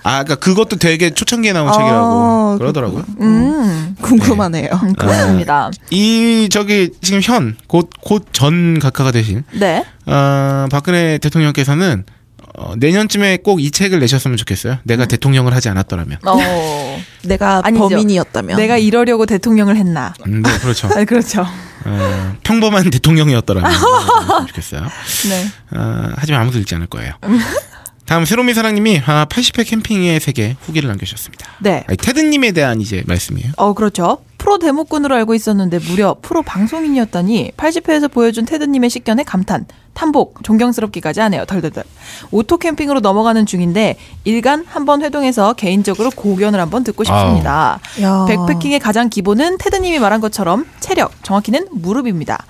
[0.04, 3.04] 아, 그러니까 그것도 되게 초창기에 나온 아, 책이라고 그러더라고요.
[3.20, 3.96] 음.
[4.02, 5.70] 궁금하네요 그렇습니다.
[5.90, 9.84] 이 저기 지금 현 곧 곧 전 각하가 되신 네.
[10.06, 12.06] 어, 박근혜 대통령께서는
[12.58, 14.80] 어, 내년쯤에 꼭 이 책을 내셨으면 좋겠어요.
[14.84, 16.20] 내가 대통령을 하지 않았더라면.
[16.26, 16.38] 어.
[17.24, 17.88] 내가 아니죠.
[17.90, 20.14] 범인이었다면 내가 이러려고 대통령을 했나?
[20.26, 20.88] 음, 네, 그렇죠.
[20.94, 21.42] 아, 그렇죠.
[21.86, 23.72] 어, 평범한 대통령이었더라면
[24.48, 24.82] 좋겠어요.
[25.30, 25.48] 네.
[25.78, 27.14] 어, 하지만 아무도 읽지 않을 거예요.
[28.06, 31.46] 다음 새로미 사랑님이 아, 80회 캠핑의 세계 후기를 남겨주셨습니다.
[31.60, 31.84] 네.
[31.88, 33.52] 아니, 테드님에 대한 이제 말씀이에요.
[33.58, 34.20] 어, 그렇죠.
[34.48, 41.44] 프로 데모꾼으로 알고 있었는데 무려 프로 방송인이었다니 80회에서 보여준 테드님의 식견에 감탄, 탄복, 존경스럽기까지 하네요.
[41.44, 41.84] 덜덜덜.
[42.32, 47.82] 오토 캠핑으로 넘어가는 중인데 일간 한번 회동해서 개인적으로 고견을 한번 듣고 싶습니다.
[48.02, 48.26] 야.
[48.26, 52.46] backpacking의 가장 기본은 테드님이 말한 것처럼 체력, 정확히는 무릎입니다.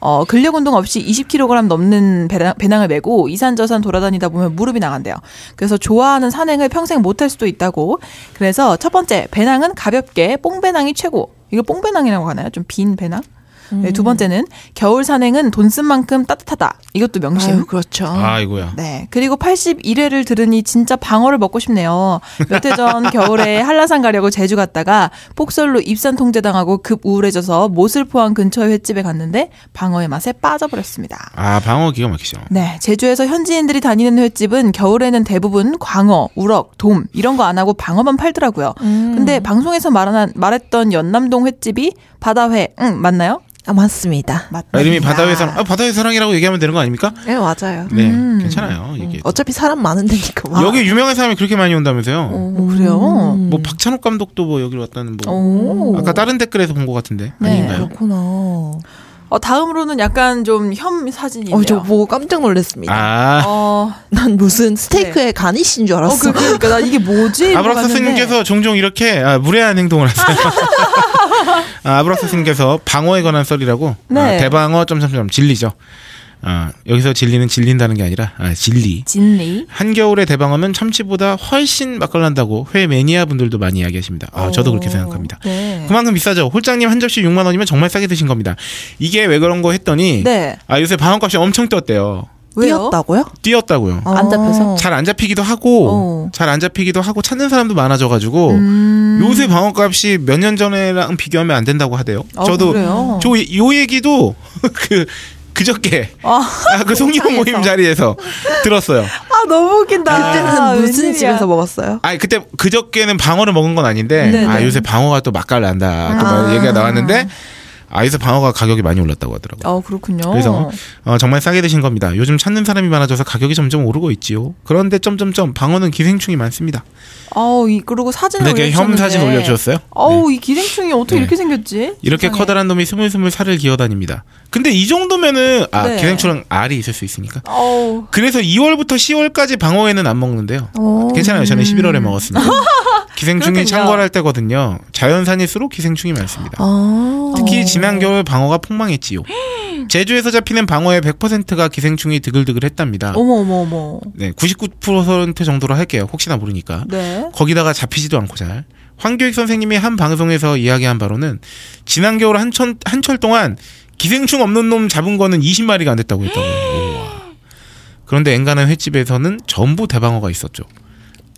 [0.00, 5.16] 어, 근력 운동 없이 20kg 넘는 배낭, 배낭 을 메고 이산저산 돌아다니다 보면 무릎이 나간대요.
[5.54, 8.00] 그래서 좋아하는 산행을 평생 못할 수도 있다고.
[8.32, 11.41] 그래서 첫 번째, 배낭은 가볍게 뽕배낭이 최고.
[11.52, 12.50] 이거 뽕배낭이라고 하나요?
[12.50, 13.22] 좀 빈 배낭?
[13.80, 14.44] 네, 두 번째는
[14.74, 16.78] 겨울 산행은 돈 쓴 만큼 따뜻하다.
[16.94, 17.50] 이것도 명심.
[17.54, 18.72] 아유 그렇죠 아, 이거야.
[18.76, 19.06] 네.
[19.10, 22.20] 그리고 81회를 들으니 진짜 방어를 먹고 싶네요.
[22.50, 28.34] 몇 해 전 겨울에 한라산 가려고 제주 갔다가 폭설로 입산 통제당하고 급 우울해져서 모슬 포항
[28.34, 31.30] 근처의 횟집에 갔는데 방어의 맛에 빠져버렸습니다.
[31.36, 32.38] 아, 방어 기가 막히죠.
[32.50, 32.76] 네.
[32.80, 38.72] 제주에서 현지인들이 다니는 횟집은 겨울에는 대부분 광어, 우럭, 돔 이런 거 안 하고 방어만 팔더라고요.
[38.78, 43.40] 근데 방송에서 말한, 말했던 연남동 횟집이 바다회, 응, 맞나요?
[43.66, 47.12] 아, 맞습니다 맞 아, 이름이 바다의 사랑, 아, 바다의 사랑이라고 얘기하면 되는 거 아닙니까?
[47.26, 48.10] 네 맞아요 네,
[48.40, 48.94] 괜찮아요.
[48.96, 49.20] 이게.
[49.22, 50.62] 어차피 사람 많은 데니까 와.
[50.64, 52.30] 여기 유명한 사람이 그렇게 많이 온다면서요?
[52.32, 52.98] 어, 그래요?
[52.98, 55.96] 뭐 박찬욱 감독도 뭐 여기로 왔다는 뭐 오.
[55.98, 57.50] 아까 다른 댓글에서 본 것 같은데 네.
[57.50, 57.86] 아닌가요?
[57.88, 58.14] 그렇구나
[59.28, 61.56] 어, 다음으로는 약간 좀 혐 사진이에요.
[61.56, 66.38] 어, 저 보고 깜짝 놀랐습니다 아 어, 난 무슨 스테이크에 가니쉬인 줄 어, 알았어 그,
[66.40, 67.54] 그러니까 나 이게 뭐지?
[67.54, 70.36] 갔는데 스님께서 종종 이렇게 아, 무례한 행동을 하세요.
[71.84, 74.20] 아, 아브락사 스님께서 방어에 관한 썰이라고 네.
[74.20, 75.72] 아, 대방어 점점점 진리죠.
[76.44, 79.04] 아, 여기서 진리는 질린다는 게 아니라 아, 진리.
[79.04, 79.64] 진리.
[79.68, 84.28] 한겨울의 대방어는 참치보다 훨씬 맛깔난다고 회 매니아 분들도 많이 이야기하십니다.
[84.32, 85.38] 아, 저도 그렇게 생각합니다.
[85.44, 85.84] 네.
[85.86, 86.48] 그만큼 비싸죠.
[86.52, 88.56] 홀장님 한 접시 6만 원이면 정말 싸게 드신 겁니다.
[88.98, 90.56] 이게 왜 그런 거 했더니 네.
[90.66, 92.26] 아 요새 방어값이 엄청 뛰었대요.
[92.56, 92.76] 왜요?
[92.90, 93.24] 뛰었다고요?
[93.42, 94.02] 뛰었다고요.
[94.04, 94.76] 안 잡혀서?
[94.76, 96.30] 잘 안 잡히기도 하고 어.
[96.32, 99.20] 잘 안 잡히기도 하고 찾는 사람도 많아져 가지고 음.
[99.22, 102.24] 요새 방어값이 몇 년 전에랑 비교하면 안 된다고 하대요.
[102.36, 103.18] 아, 저도 그래요?
[103.22, 104.34] 저요 얘기도
[104.74, 105.06] 그
[105.54, 106.40] 그저께 아,
[106.72, 108.16] 아, 그 송이호 모임 자리에서
[108.64, 109.02] 들었어요.
[109.02, 110.16] 아, 너무 웃긴다.
[110.32, 111.18] 그때는 아, 무슨 웬일이야.
[111.18, 111.98] 집에서 먹었어요?
[112.02, 114.46] 아니 그때 그저께는 방어를 먹은 건 아닌데 네네.
[114.46, 116.54] 아 요새 방어가 또 맛깔난다 또 아.
[116.54, 117.28] 얘기가 나왔는데
[117.92, 119.70] 아 요새 방어가 가격이 많이 올랐다고 하더라고요.
[119.70, 120.30] 어, 그렇군요.
[120.30, 120.70] 그래서
[121.04, 122.16] 어, 정말 싸게 드신 겁니다.
[122.16, 124.54] 요즘 찾는 사람이 많아져서 가격이 점점 오르고 있지요.
[124.64, 126.84] 그런데 점점점 방어는 기생충이 많습니다.
[127.34, 129.02] 아우, 이, 그리고 사진을 이렇게 혐 올려주셨는데.
[129.02, 129.78] 사진 올려주셨어요?
[129.90, 131.20] 어우, 이 기생충이 어떻게 네.
[131.22, 131.94] 이렇게 생겼지?
[132.02, 132.38] 이렇게 세상에.
[132.38, 134.24] 커다란 놈이 스물스물 살을 기어다닙니다.
[134.50, 135.96] 근데 이 정도면은 아 네.
[135.96, 137.40] 기생충은 알이 있을 수 있으니까.
[137.48, 138.06] 어우.
[138.10, 140.68] 그래서 2월부터 10월까지 방어에는 안 먹는데요.
[140.78, 141.08] 어.
[141.14, 141.44] 괜찮아요.
[141.44, 142.42] 저는 11월에 먹었으니까.
[143.16, 143.64] 기생충이 그렇군요.
[143.66, 144.78] 창궐할 때거든요.
[145.02, 146.58] 자연산일수록 기생충이 많습니다.
[146.60, 147.32] 아.
[147.36, 149.22] 특히 지난 겨울 방어가 폭망했지요.
[149.90, 153.14] 제주에서 잡히는 방어의 100%가 기생충이 드글드글했답니다.
[153.16, 154.00] 어머, 어머, 어머.
[154.14, 156.08] 네, 99% 정도로 할게요.
[156.12, 156.84] 혹시나 모르니까.
[156.88, 157.28] 네.
[157.34, 158.64] 거기다가 잡히지도 않고 잘.
[158.96, 161.40] 황교익 선생님이 한 방송에서 이야기한 바로는
[161.84, 163.56] 지난 겨울 한철, 한철 동안
[163.98, 166.46] 기생충 없는 놈 잡은 거는 20마리가 안 됐다고 했다고.
[168.06, 170.62] 그런데 엔간한 횟집에서는 전부 대방어가 있었죠.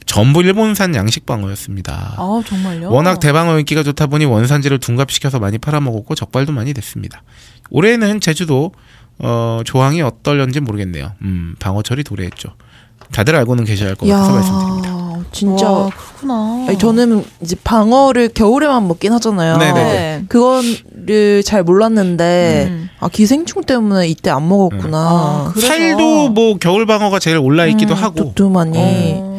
[0.07, 2.15] 전부 일본산 양식 방어였습니다.
[2.17, 2.91] 아, 정말요?
[2.91, 7.23] 워낙 대방어 인기가 좋다 보니 원산지를 둔갑시켜서 많이 팔아먹었고 적발도 많이 됐습니다.
[7.71, 8.73] 올해는 제주도
[9.19, 11.13] 어, 조항이 어떨런지 모르겠네요.
[11.23, 12.51] 음, 방어철이 도래했죠.
[13.13, 14.89] 다들 알고는 계셔야 할 것 같아서 말씀드립니다.
[14.91, 15.71] 야, 진짜.
[15.71, 16.67] 와, 그렇구나.
[16.69, 19.57] 아니, 저는 이제 방어를 겨울에만 먹긴 하잖아요.
[19.57, 19.85] 네네네.
[19.85, 20.25] 네.
[20.29, 22.91] 그거를 잘 몰랐는데 음.
[23.01, 24.99] 아 기생충 때문에 이때 안 먹었구나.
[24.99, 28.15] 아, 그래서- 살도 뭐 겨울 방어가 제일 올라 있기도 하고.
[28.17, 28.79] 두툼하니.
[29.21, 29.34] 어.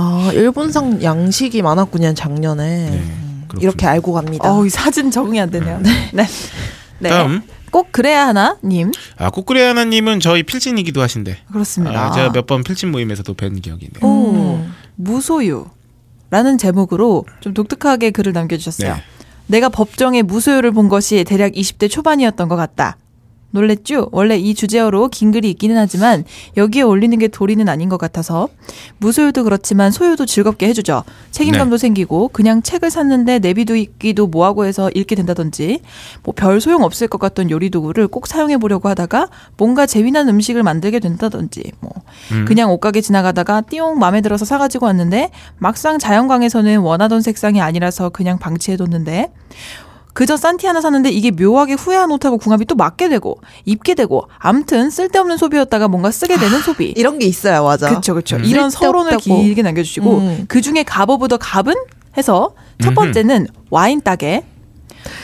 [0.00, 2.90] 아 일본산 양식이 많았군요 작년에.
[2.90, 3.46] 네, 음.
[3.60, 4.50] 이렇게 알고 갑니다.
[4.52, 5.80] 어우, 이 사진 적응이 안 되네요.
[5.80, 5.90] 네.
[6.14, 6.24] 네.
[7.00, 7.08] 네.
[7.10, 11.38] 다음 꼭 그래야 하나 님 아 꼬꾸레 하나 님은 저희 필진이기도 하신데.
[11.52, 12.06] 그렇습니다.
[12.06, 14.04] 아, 제가 몇 번 필진 모임에서도 뵌 기억이 있네요.
[14.10, 14.64] 오,
[14.96, 15.66] 무소유
[16.30, 18.94] 라는 제목으로 좀 독특하게 글을 남겨 주셨어요.
[18.94, 19.02] 네.
[19.48, 22.96] 내가 법정에 무소유를 본 것이 대략 20대 초반이었던 것 같다.
[23.52, 24.08] 놀랬죠?
[24.12, 26.24] 원래 이 주제어로 긴 글이 있기는 하지만
[26.56, 28.48] 여기에 올리는 게 도리는 아닌 것 같아서.
[28.98, 31.04] 무소유도 그렇지만 소유도 즐겁게 해주죠.
[31.30, 35.80] 책임감도 생기고 그냥 책을 샀는데 내비두기도 뭐하고 해서 읽게 된다든지.
[36.22, 40.62] 뭐 별 소용 없을 것 같던 요리 도구를 꼭 사용해 보려고 하다가 뭔가 재미난 음식을
[40.62, 41.72] 만들게 된다든지.
[41.80, 41.90] 뭐
[42.46, 49.32] 그냥 옷가게 지나가다가 띠용 마음에 들어서 사가지고 왔는데 막상 자연광에서는 원하던 색상이 아니라서 그냥 방치해뒀는데
[50.12, 54.90] 그저 산티 하나 샀는데 이게 묘하게 후회한 옷하고 궁합이 또 맞게 되고 입게 되고 암튼
[54.90, 56.92] 쓸데없는 소비였다가 뭔가 쓰게 되는 소비.
[56.96, 57.88] 이런 게 있어요, 맞아.
[57.88, 58.36] 그렇죠, 그렇죠.
[58.38, 59.42] 이런 서론을 쓸데없다고.
[59.42, 60.44] 길게 남겨주시고 음.
[60.48, 61.74] 그 중에 갑 of the 갑은
[62.16, 64.42] 해서 첫 번째는 와인 따개.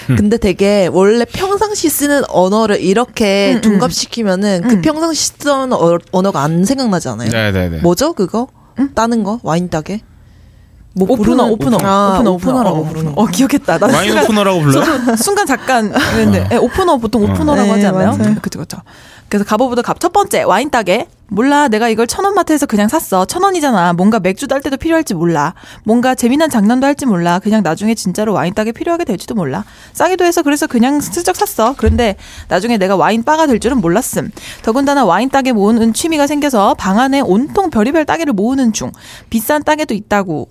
[0.06, 3.60] 근데 되게 원래 평상시 쓰는 언어를 이렇게 음, 음.
[3.60, 4.82] 둔갑시키면은 그 음.
[4.82, 7.28] 평상시 쓰던 어, 언어가 안 생각나지 않아요?
[7.30, 7.78] 네네네.
[7.80, 8.46] 뭐죠 그거?
[8.94, 9.40] 따는 거?
[9.42, 10.00] 와인 따개?
[10.98, 13.78] 뭐 오프너, 부르는- 오프너, 아, 오프너, 오프너라고 어, 부르는 어, 기억했다.
[13.78, 14.84] 나 와인 순간- 오프너라고 불러요?
[14.84, 16.48] 저도 순간 잠깐 했는데.
[16.52, 17.24] 예, 오프너 보통 어.
[17.30, 18.16] 오프너라고 네, 하지 않나요?
[18.16, 18.34] 맞아요.
[18.40, 18.78] 그쵸 그쵸.
[19.28, 20.00] 그래서 갑 of the 갑.
[20.00, 21.06] 첫 번째 와인 따개.
[21.28, 23.24] 몰라 내가 이걸 천원 마트에서 그냥 샀어.
[23.24, 23.92] 천 원이잖아.
[23.94, 25.54] 뭔가 맥주 딸 때도 필요할지 몰라.
[25.84, 27.40] 뭔가 재미난 장난도 할지 몰라.
[27.40, 29.64] 그냥 나중에 진짜로 와인 따개 필요하게 될지도 몰라.
[29.92, 31.74] 싸기도 해서 그래서 그냥 슬쩍 샀어.
[31.76, 32.14] 그런데
[32.48, 34.30] 나중에 내가 와인 바가 될 줄은 몰랐음.
[34.62, 38.92] 더군다나 와인 따개 모으는 취미가 생겨서 방 안에 온통 별의별 따개를 모으는 중.
[39.28, 40.48] 비싼 따개도 있다고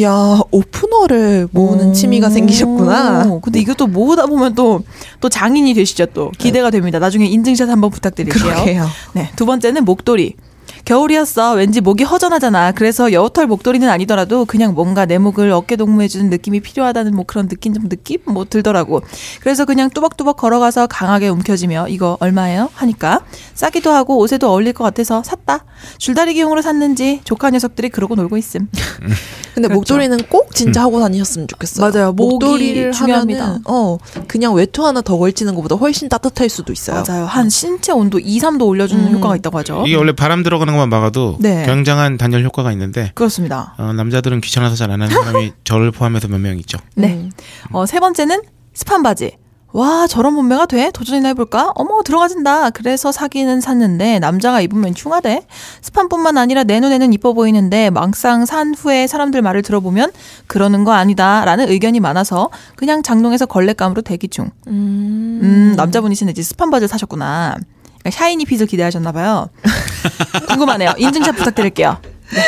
[0.00, 3.26] 야 오프너를 모으는 취미가 생기셨구나.
[3.28, 4.82] 오, 근데 이것도 모으다 보면 또,
[5.20, 6.30] 또 장인이 되시죠, 또.
[6.38, 6.98] 기대가 됩니다.
[6.98, 8.42] 나중에 인증샷 한번 부탁드릴게요.
[8.42, 8.86] 그러게요.
[9.14, 9.30] 네.
[9.36, 10.34] 두 번째는 목도리.
[10.84, 11.54] 겨울이었어.
[11.54, 12.72] 왠지 목이 허전하잖아.
[12.72, 17.74] 그래서 여우털 목도리는 아니더라도 그냥 뭔가 내 목을 어깨 동무해주는 느낌이 필요하다는 뭐 그런 느낌
[17.74, 19.02] 좀 느낌 뭐 들더라고.
[19.40, 22.70] 그래서 그냥 뚜벅뚜벅 걸어가서 강하게 움켜쥐며 이거 얼마예요?
[22.74, 23.20] 하니까
[23.54, 25.64] 싸기도 하고 옷에도 어울릴 것 같아서 샀다.
[25.98, 28.68] 줄다리기용으로 샀는지 조카 녀석들이 그러고 놀고 있음.
[29.54, 29.74] 근데 그렇죠.
[29.74, 31.90] 목도리는 꼭 진짜 하고 다니셨으면 좋겠어요.
[31.90, 32.12] 맞아요.
[32.12, 33.42] 목도리를 중요합니다.
[33.42, 33.98] 하면은 어
[34.28, 37.02] 그냥 외투 하나 더 걸치는 것보다 훨씬 따뜻할 수도 있어요.
[37.06, 37.24] 맞아요.
[37.26, 39.14] 한 신체 온도 2, 3도 올려주는 음.
[39.16, 39.84] 효과가 있다고 하죠.
[39.86, 41.64] 이게 원래 바람 들어가 는 것만 막아도 네.
[41.66, 43.74] 굉장한 단열 효과가 있는데 그렇습니다.
[43.78, 46.78] 어, 남자들은 귀찮아서 잘 안 하는 사람이 저를 포함해서 몇 명 있죠.
[46.94, 47.08] 네.
[47.14, 47.30] 음.
[47.72, 48.42] 어, 세 번째는
[48.74, 49.36] 스판 바지.
[49.72, 50.90] 와, 저런 몸매가 돼?
[50.92, 51.72] 도전이나 해볼까?
[51.74, 52.70] 어머, 들어가진다.
[52.70, 55.42] 그래서 사기는 샀는데, 남자가 입으면 흉하대?
[55.82, 60.10] 스판뿐만 아니라 내 눈에는 이뻐 보이는데, 막상 산 후에 사람들 말을 들어보면,
[60.46, 61.44] 그러는 거 아니다.
[61.44, 64.50] 라는 의견이 많아서, 그냥 장롱에서 걸레감으로 대기 중.
[64.68, 67.56] 음, 남자분이신데 이제 스판 바지를 사셨구나.
[68.10, 69.50] 샤이니 fit을 기대하셨나 봐요.
[70.48, 70.94] 궁금하네요.
[70.98, 71.98] 인증샷 부탁드릴게요.
[72.34, 72.42] 네.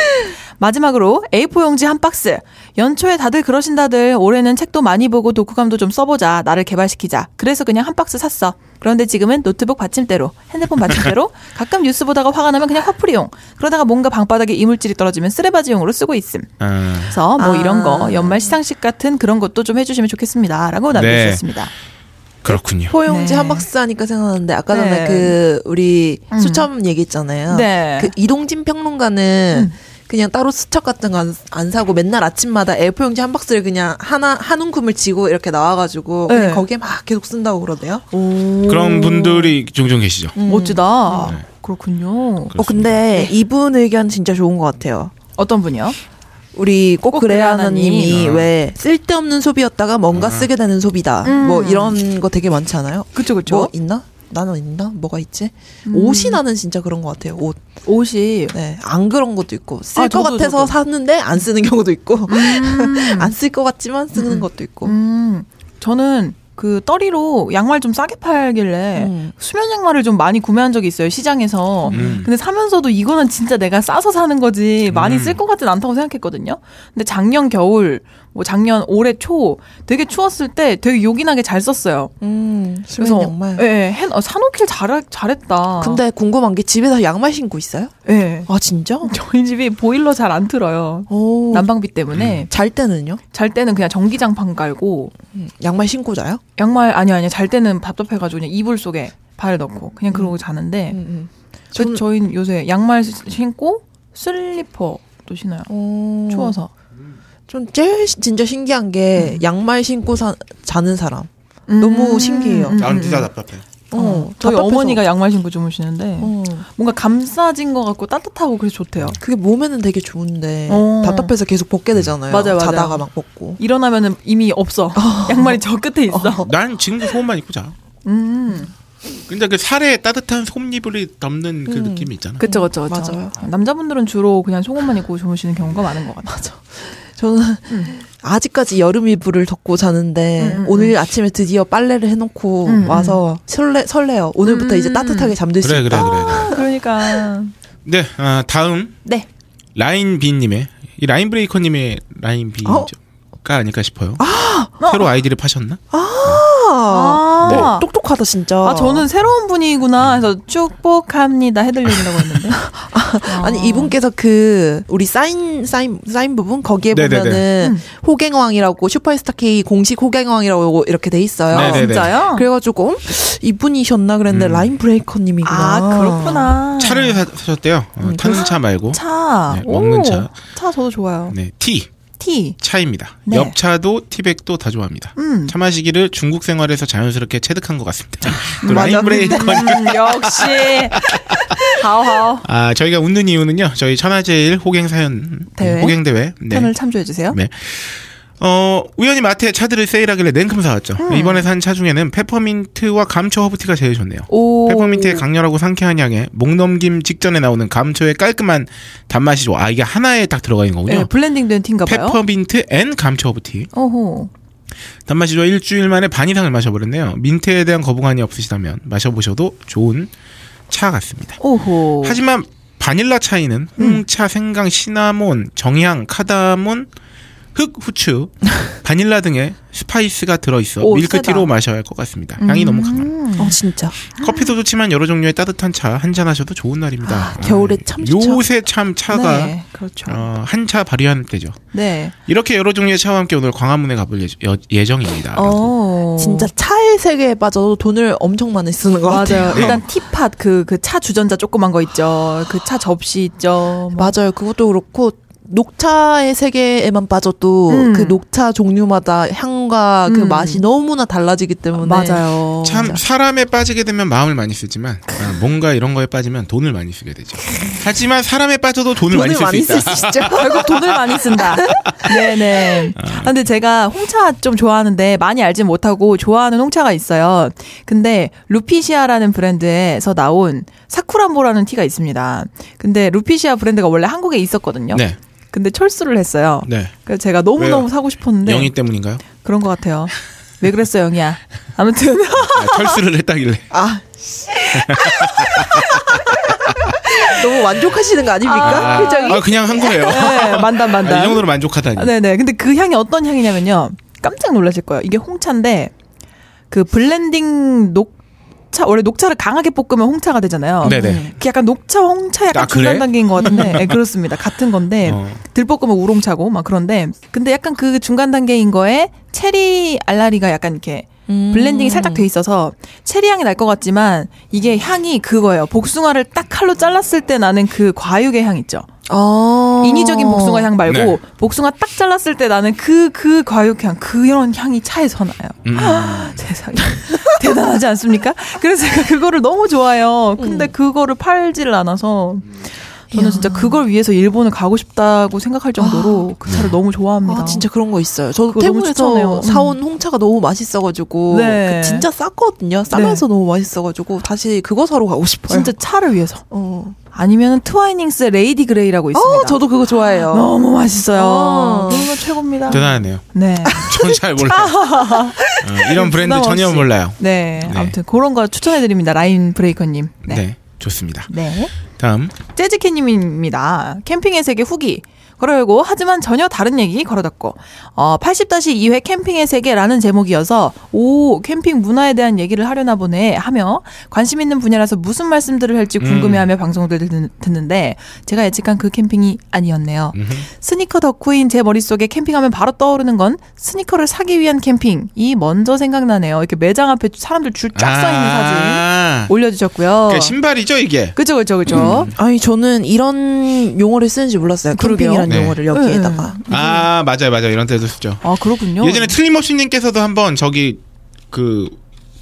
[0.61, 2.38] 마지막으로 A4 용지 한 박스.
[2.76, 6.42] 연초에 다들 그러신다들 올해는 책도 많이 보고 독후감도 좀 써보자.
[6.44, 7.28] 나를 개발시키자.
[7.36, 8.55] 그래서 그냥 한 박스 샀어.
[8.78, 13.30] 그런데 지금은 노트북 받침대로, 핸드폰 받침대로, 가끔 뉴스 보다가 화가 나면 그냥 화풀이용.
[13.57, 16.42] 그러다가 뭔가 방바닥에 이물질이 떨어지면 쓰레받이용으로 쓰고 있음.
[16.59, 17.57] 아, 그래서 뭐 아.
[17.57, 20.70] 이런 거 연말 시상식 같은 그런 것도 좀 해주시면 좋겠습니다.
[20.70, 21.66] 라고 남겨주셨습니다.
[22.43, 22.88] 그렇군요.
[22.91, 23.36] 포용지 네.
[23.36, 25.07] 한 박스 하니까 생각나는데 아까 전에 네.
[25.07, 26.38] 그 우리 음.
[26.38, 27.57] 수첩 얘기했잖아요.
[27.57, 27.99] 네.
[28.01, 29.72] 그 이동진 평론가는 음.
[30.07, 34.61] 그냥 따로 수첩 같은 거안 안 사고 맨날 아침마다 A4용지 한 박스를 그냥 하나 한
[34.61, 36.36] 움큼을 지고 이렇게 나와가지고 네.
[36.36, 38.01] 그냥 거기에 막 계속 쓴다고 그러대요.
[38.11, 40.30] 그런 분들이 종종 계시죠.
[40.36, 40.51] 음.
[40.51, 41.28] 멋지다.
[41.30, 41.36] 네.
[41.62, 42.49] 그렇군요.
[42.57, 45.11] 어 근데 이분 의견 진짜 좋은 것 같아요.
[45.36, 45.93] 어떤 분이요?
[46.57, 48.36] 우리 꼭, 꼭 그래야 하나님이 하나님.
[48.36, 51.24] 왜 쓸데없는 소비였다가 뭔가 쓰게 되는 소비다.
[51.26, 51.46] 음.
[51.46, 53.05] 뭐 이런 거 되게 많지 않아요?
[53.14, 53.57] 그쵸, 그쵸.
[53.57, 54.03] 뭐 있나?
[54.30, 54.90] 나는 있나?
[54.94, 55.51] 뭐가 있지?
[55.86, 55.96] 음.
[55.96, 57.36] 옷이 나는 진짜 그런 것 같아요.
[57.38, 57.57] 옷.
[57.86, 60.66] 옷이 네, 안 그런 것도 있고 쓸 아, 저도, 같아서 저도.
[60.66, 62.94] 샀는데 안 쓰는 경우도 있고 음.
[63.20, 64.86] 안쓸 것 같지만 쓰는 것도 있고.
[64.86, 65.44] 음,
[65.80, 69.32] 저는 그 떠리로 양말 좀 싸게 팔길래 음.
[69.38, 71.88] 수면 양말을 좀 많이 구매한 적이 있어요 시장에서.
[71.88, 72.20] 음.
[72.22, 75.18] 근데 사면서도 이거는 진짜 내가 싸서 사는 거지 많이 음.
[75.20, 76.58] 쓸것 같진 않다고 생각했거든요.
[76.92, 78.00] 근데 작년 겨울,
[78.33, 82.11] 뭐 작년 올해 초 되게 추웠을 때 되게 요긴하게 잘 썼어요.
[82.22, 83.57] 음, 수면 양말.
[83.61, 85.81] 예, 예, 해- 어, 사놓길 잘 잘했다.
[85.85, 87.89] 근데 궁금한 게 집에서 양말 신고 있어요?
[88.09, 88.45] 예.
[88.47, 89.01] 아 진짜?
[89.12, 91.05] 저희 집이 보일러 잘 안 틀어요.
[91.11, 91.51] 오.
[91.55, 93.16] 난방비 때문에 잘 때는요?
[93.33, 96.39] 잘 때는 그냥 전기장판 깔고 음, 양말 신고 자요?
[96.61, 100.97] 양말 아니 아니 잘 때는 답답해가지고 그냥 이불 속에 발 넣고 그냥 그러고 자는데 음,
[101.09, 101.28] 음.
[101.72, 103.83] 저, 저는- 저희는 요새 양말 시- 신고
[104.14, 105.61] 슬리퍼도 신어요.
[105.68, 106.68] 어, 추워서.
[107.51, 111.24] 좀 제일 시- 진짜 신기한 게 양말 신고 사, 자는 사람.
[111.68, 112.70] 음, 너무 신기해요.
[112.74, 113.61] 난 진짜 답답해.
[113.90, 114.62] 어, 저희 답답해서.
[114.64, 116.44] 어머니가 양말 신고 주무시는데 어.
[116.76, 119.09] 뭔가 감싸진 것 같고 따뜻하고 그래서 좋대요.
[119.18, 121.03] 그게 몸에는 되게 좋은데 어.
[121.05, 122.30] 답답해서 계속 벗게 되잖아요.
[122.30, 122.59] 맞아요, 맞아요.
[122.61, 123.57] 자다가 막 벗고.
[123.59, 124.92] 일어나면은 이미 없어.
[125.30, 126.46] 양말이 저 끝에 있어.
[126.53, 127.72] 난 지금도 속옷만 입고 자.
[128.07, 128.64] 음.
[129.28, 132.38] 근데 그 살에 따뜻한 솜니불이 덮는 그 느낌이 있잖아.
[132.38, 133.11] 그쵸, 그쵸, 그쵸.
[133.12, 133.30] 맞아요.
[133.48, 136.55] 남자분들은 주로 그냥 속옷만 입고 주무시는 경우가 많은 것 같아요.
[137.21, 137.43] 저는
[138.23, 143.85] 아직까지 여름 이불을 덮고 자는데 음, 음, 오늘 아침에 드디어 빨래를 해놓고 음, 와서 설레
[143.87, 144.33] 설레요.
[144.35, 144.79] 오늘부터 음.
[144.79, 146.09] 이제 따뜻하게 잠들 수 그래, 그래, 있다.
[146.09, 146.57] 그래, 그래.
[146.57, 147.45] 그러니까.
[147.85, 149.27] 네, 아, 다음 네.
[149.75, 150.66] 라인비님의
[151.03, 152.87] 이 라인 브레이커 님의 라인비가 어?
[153.57, 154.14] 아닐까 싶어요.
[154.92, 155.78] 새로 아이디를 파셨나?
[155.90, 155.98] 아,
[156.70, 157.48] 아.
[157.53, 158.57] 어, 똑똑하다 진짜.
[158.57, 162.48] 아, 저는 새로운 분이구나 해서 축복합니다 해드리려고 했는데.
[163.42, 167.18] 아니 이분께서 그 우리 사인 사인 사인 부분 거기에 네네네.
[167.18, 167.82] 보면은 음.
[168.07, 171.59] 호갱왕이라고 슈퍼스타 K 공식 호갱왕이라고 이렇게 돼 있어요.
[171.59, 171.86] 네네네.
[171.88, 172.36] 진짜요?
[172.38, 172.96] 그래가지고 음,
[173.42, 174.53] 이분이셨나 그랬는데 음.
[174.53, 175.76] 라인 브레이커님이구나.
[175.76, 176.78] 아, 그렇구나.
[176.80, 177.76] 차를 사, 사셨대요.
[177.96, 178.92] 어, 음, 타는 차 말고.
[178.92, 179.55] 차.
[179.57, 180.28] 네, 먹는 오, 차.
[180.55, 181.32] 차 저도 좋아요.
[181.34, 181.88] 네, tea
[182.20, 182.55] tea.
[182.61, 183.18] 차입니다.
[183.25, 183.37] 네.
[183.37, 185.14] 엽차도 티백도 다 좋아합니다.
[185.18, 185.49] 음.
[185.49, 188.31] 차 마시기를 중국 생활에서 자연스럽게 체득한 것 같습니다.
[188.68, 188.87] 또 맞아.
[188.93, 190.43] 라인 브레이커 음, 역시.
[191.82, 192.38] 好好.
[192.47, 193.73] 아 저희가 웃는 이유는요.
[193.75, 195.81] 저희 천하제일 호갱 사연 대회?
[195.83, 196.33] 호갱 대회.
[196.41, 196.49] 네.
[196.57, 197.33] 편을 참조해 주세요.
[197.35, 197.49] 네.
[198.43, 200.97] 어, 우연히 마트에 차들을 세일하길래 냉큼 사왔죠.
[200.99, 201.12] 음.
[201.14, 204.20] 이번에 산 차 중에는 페퍼민트와 감초 허브티가 제일 좋네요.
[204.28, 204.68] 오.
[204.68, 208.66] 페퍼민트의 강렬하고 상쾌한 향에 목 넘김 직전에 나오는 감초의 깔끔한
[209.09, 209.64] 단맛이 좋아.
[209.64, 210.99] 아, 이게 하나에 딱 들어가 있는 거군요.
[211.01, 212.07] 네, 블렌딩된 tea인가 봐요.
[212.07, 213.66] 페퍼민트 and 감초 허브 tea.
[213.76, 214.30] 오호.
[215.05, 217.16] 단맛이 좋아 일주일 만에 반 이상을 마셔버렸네요.
[217.18, 220.09] 민트에 대한 거부감이 없으시다면 마셔보셔도 좋은
[220.70, 221.36] 차 같습니다.
[221.41, 222.05] 오호.
[222.07, 222.45] 하지만
[222.78, 226.86] 바닐라 차이는 홍차, 생강, 시나몬, 정향, 카다몬,
[227.55, 228.28] 흑, 후추,
[228.82, 231.46] 바닐라 등의 스파이스가 들어있어 오, 밀크티로 세다.
[231.46, 232.36] 마셔야 할 것 같습니다.
[232.40, 233.30] 향이 너무 강합니다.
[233.34, 233.40] 음.
[233.40, 233.90] 어 진짜.
[234.24, 237.14] 커피도 좋지만 여러 종류의 따뜻한 차 한 잔 하셔도 좋은 날입니다.
[237.16, 238.30] 아, 겨울에 참 좋죠.
[238.36, 240.07] 요새 참 차가 네, 그렇죠.
[240.11, 241.48] 어, 한차 발휘하는 때죠.
[241.72, 242.12] 네.
[242.26, 244.20] 이렇게 여러 종류의 차와 함께 오늘 광화문에 가볼
[244.72, 246.16] 예, 정입니다 어.
[246.18, 249.42] 진짜 차의 세계에 빠져도 돈을 엄청 많이 쓰는 것 같아요.
[249.55, 249.61] 맞아요.
[249.61, 252.44] 일단 티팟 그 그 차 주전자 조그만 거 있죠.
[252.48, 253.90] 그 차 접시 있죠.
[253.96, 254.11] 뭐.
[254.14, 254.32] 맞아요.
[254.32, 255.12] 그것도 그렇고
[255.53, 257.92] 녹차의 세계에만 빠져도 음.
[257.92, 260.28] 그 녹차 종류마다 향과 그 음.
[260.28, 262.62] 맛이 너무나 달라지기 때문에 맞아요.
[262.64, 267.14] 참 사람에 빠지게 되면 마음을 많이 쓰지만 아, 뭔가 이런 거에 빠지면 돈을 많이 쓰게
[267.14, 267.36] 되죠.
[267.84, 270.09] 하지만 사람에 빠져도 돈을, 돈을 많이 쓸쓸수수 있다.
[270.09, 270.20] 있죠.
[270.30, 271.57] 결국 돈을 많이 쓴다.
[272.09, 272.92] 네네.
[272.96, 277.51] 아, 근데 제가 홍차 좀 좋아하는데 많이 알진 못하고 좋아하는 홍차가 있어요.
[277.86, 282.44] 근데 루피시아라는 브랜드에서 나온 사쿠란보라는 티가 있습니다.
[282.78, 284.96] 근데 루피시아 브랜드가 원래 한국에 있었거든요.
[284.96, 285.16] 네,
[285.51, 286.62] 근데 철수를 했어요.
[286.66, 286.86] 네.
[287.05, 287.88] 그래서 제가 너무 너무 왜요?
[287.88, 289.18] 사고 싶었는데 영희 때문인가요?
[289.42, 290.07] 그런 것 같아요.
[290.61, 291.36] 왜 그랬어, 영희야?
[291.76, 293.61] 아무튼 아, 철수를 했다길래.
[293.70, 294.01] 아.
[297.42, 298.96] 너무 만족하시는 거 아닙니까?
[298.96, 299.32] 아, 표정이?
[299.32, 300.07] 아, 그냥 한 거예요.
[300.09, 301.20] 네, 만담 아, 만담.
[301.20, 301.96] 이 정도로 만족하다니.
[301.98, 302.36] 아, 네네.
[302.36, 303.90] 근데 그 향이 어떤 향이냐면요.
[304.22, 305.01] 깜짝 놀라실 거예요.
[305.05, 305.90] 이게 홍차인데
[306.68, 308.20] 그 블렌딩 녹
[308.71, 310.87] 차 원래 녹차를 강하게 볶으면 홍차가 되잖아요.
[310.91, 311.35] 네네.
[311.41, 312.83] 그 약간 녹차 홍차 약간 아, 그래?
[312.85, 314.37] 중간 단계인 것 같은데 네, 그렇습니다.
[314.37, 315.27] 같은 건데 어.
[315.55, 321.07] 들 볶으면 우롱차고 막 그런데 근데 약간 그 중간 단계인 거에 체리 알라리가 약간 이렇게
[321.29, 321.51] 음.
[321.55, 322.73] 블렌딩이 살짝 돼 있어서
[323.05, 325.66] 체리 향이 날 것 같지만 이게 향이 그거예요.
[325.66, 328.81] 복숭아를 딱 칼로 잘랐을 때 나는 그 과육의 향 있죠.
[329.11, 329.82] 아.
[329.86, 331.18] 인위적인 복숭아 향 말고 네.
[331.38, 335.50] 복숭아 딱 잘랐을 때 나는 그 그 과육향 그런 향이 차에서 나요.
[335.66, 335.76] 음.
[336.36, 336.74] 세상에
[337.40, 338.34] 대단하지 않습니까?
[338.61, 340.36] 그래서 제가 그거를 너무 좋아해요.
[340.40, 342.36] 근데 그거를 팔지를 않아서
[343.12, 343.30] 저는 이야.
[343.30, 347.42] 진짜 그걸 위해서 일본을 가고 싶다고 생각할 정도로 그 차를 너무 좋아합니다.
[347.42, 348.32] 아, 진짜 그런 거 있어요.
[348.32, 349.38] 저도 태국에서.
[349.38, 349.42] 음.
[349.42, 351.80] 사온 홍차가 너무 맛있어가지고 네.
[351.82, 352.84] 그 진짜 쌌거든요.
[352.84, 355.56] 싸면서 너무 맛있어가지고 다시 그거 사러 가고 싶어요.
[355.56, 356.36] 진짜 차를 위해서.
[356.50, 356.94] 어.
[357.12, 359.36] 아니면 트와이닝스의 레이디 그레이라고 있습니다.
[359.42, 360.34] 어, 저도 그거 좋아해요.
[360.36, 361.20] 너무 맛있어요.
[361.22, 361.88] 어.
[361.90, 362.70] 너무 최고입니다.
[362.70, 363.18] 대단하네요.
[363.32, 363.54] 네.
[364.00, 364.58] 전 잘 몰라요.
[364.64, 366.70] 어, 이런 브랜드 전혀.
[366.72, 367.12] 몰라요.
[367.18, 367.61] 네.
[367.62, 367.78] 네.
[367.78, 369.12] 아무튼 그런 거 추천해드립니다.
[369.12, 370.08] 라인 브레이커님.
[370.26, 370.34] 네.
[370.34, 370.56] 네.
[370.78, 371.26] 좋습니다.
[371.30, 371.68] 네.
[371.98, 372.28] 다음.
[372.56, 373.98] 재즈캐님입니다.
[374.04, 375.02] 캠핑의 세계 후기.
[375.41, 377.55] 걸어열고 하지만 전혀 다른 얘기 걸어닫고
[377.95, 383.80] 어 80-2회 캠핑의 세계라는 제목이어서 오 캠핑 문화에 대한 얘기를 하려나 보네 하며
[384.11, 390.12] 관심 있는 분야라서 무슨 말씀들을 할지 궁금해하며 방송들 듣는- 듣는데 제가 예측한 그 캠핑이 아니었네요.
[390.14, 390.26] 음흠.
[390.61, 396.38] 스니커 덕후인 제 머릿속에 캠핑하면 바로 떠오르는 건 스니커를 사기 위한 캠핑이 먼저 생각나네요.
[396.38, 399.88] 이렇게 매장 앞에 사람들 줄 쫙 서 있는 사진 아, 올려주셨고요.
[399.88, 401.12] 그러니까 신발이죠 이게.
[401.14, 402.07] 그죠, 그죠, 그죠.
[402.16, 404.74] 아니 저는 이런 용어를 쓰는지 몰랐어요.
[404.74, 405.43] 캠핑이라는 네.
[405.43, 406.35] 용어를 여기에다가.
[406.51, 408.16] 아 맞아요 맞아요 이런 데도 쓰죠.
[408.22, 408.87] 아, 그렇군요.
[408.87, 410.78] 예전에 틀림없이님께서도 한번 저기
[411.31, 411.68] 그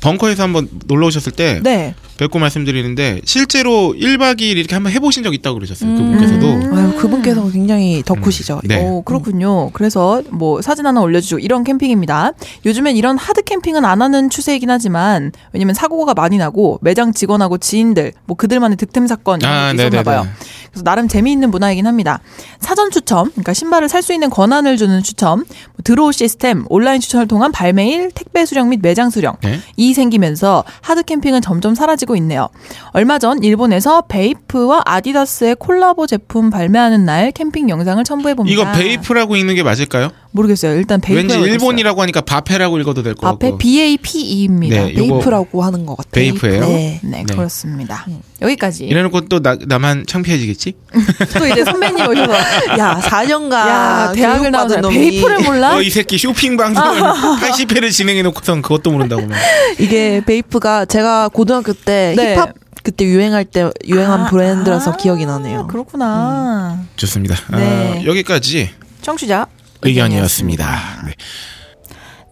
[0.01, 1.95] 벙커에서 한번 놀러 오셨을 때 네.
[2.19, 5.91] 뵙고 말씀드리는데 실제로 1박 2일 이렇게 한번 해보신 적 있다고 그러셨어요.
[5.91, 5.97] 음.
[5.97, 6.77] 그분께서도.
[6.77, 8.61] 아유, 그분께서 굉장히 덕후시죠.
[8.65, 8.83] 네.
[8.83, 9.71] 오, 그렇군요.
[9.71, 12.33] 그래서 뭐 사진 하나 올려주고 이런 캠핑입니다.
[12.67, 18.13] 요즘엔 이런 하드 캠핑은 안 하는 추세이긴 하지만 왜냐면 사고가 많이 나고 매장 직원하고 지인들
[18.27, 20.03] 뭐 그들만의 득템 사건 이런 아, 게 있었나 네네네.
[20.05, 20.27] 봐요.
[20.71, 22.21] 그래서 나름 재미있는 문화이긴 합니다.
[22.61, 25.47] 사전 추첨, 그러니까 신발을 살 수 있는 권한을 주는 추첨, 뭐
[25.85, 29.61] 드로우 시스템, 온라인 추천을 통한 발매일, 택배 수령 및 매장 수령 네.
[29.77, 32.49] 이 생기면서 하드 캠핑은 점점 사라지고 있네요.
[32.93, 38.55] 얼마 전 일본에서 베이프와 아디다스의 콜라보 제품 발매하는 날 캠핑 영상을 첨부해 봅니다.
[38.63, 40.11] 이거 베이프라고 읽는 게 맞을까요?
[40.31, 40.75] 모르겠어요.
[40.77, 43.59] 일단 베이프 왠지 일본이라고 하니까 바페라고 읽어도 될것 앞에 같고.
[43.59, 44.77] B A P E입니다.
[44.85, 46.11] 네, 베이프라고 하는 것 같아요.
[46.13, 46.61] 베이프예요?
[46.61, 47.01] 네.
[47.03, 47.35] 네, 네.
[47.35, 48.07] 그렇습니다.
[48.41, 48.85] 여기까지.
[48.87, 50.75] 이래놓고 또 나, 나만 창피해지겠지?
[51.39, 52.33] 또 이제 선배님 오셔서
[52.79, 55.75] 야, 4년간 야 대학을 교육받은 놈이 베이프를 몰라?
[55.77, 59.27] 어, 이 새끼 쇼핑 방송을 80회를 진행해 놓고선 그것도 모른다고.
[59.27, 59.37] 막.
[59.79, 62.35] 이게 베이프가 제가 고등학교 때 네.
[62.35, 65.67] 힙합 그때 유행할 때 유행한 아, 브랜드라서 아, 기억이 나네요.
[65.67, 66.81] 그렇구나.
[66.97, 67.35] 좋습니다.
[67.51, 68.03] 네.
[68.03, 68.71] 어, 여기까지
[69.03, 69.47] 청취자
[69.83, 71.03] 의견이었습니다.
[71.07, 71.13] 네.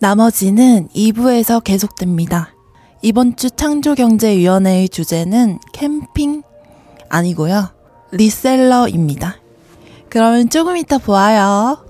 [0.00, 2.52] 나머지는 2부에서 계속됩니다.
[3.06, 6.42] 이번 주 창조경제위원회의 주제는 캠핑
[7.08, 7.70] 아니고요.
[8.10, 9.36] 리셀러입니다.
[10.08, 11.86] 그러면 조금 이따 보아요.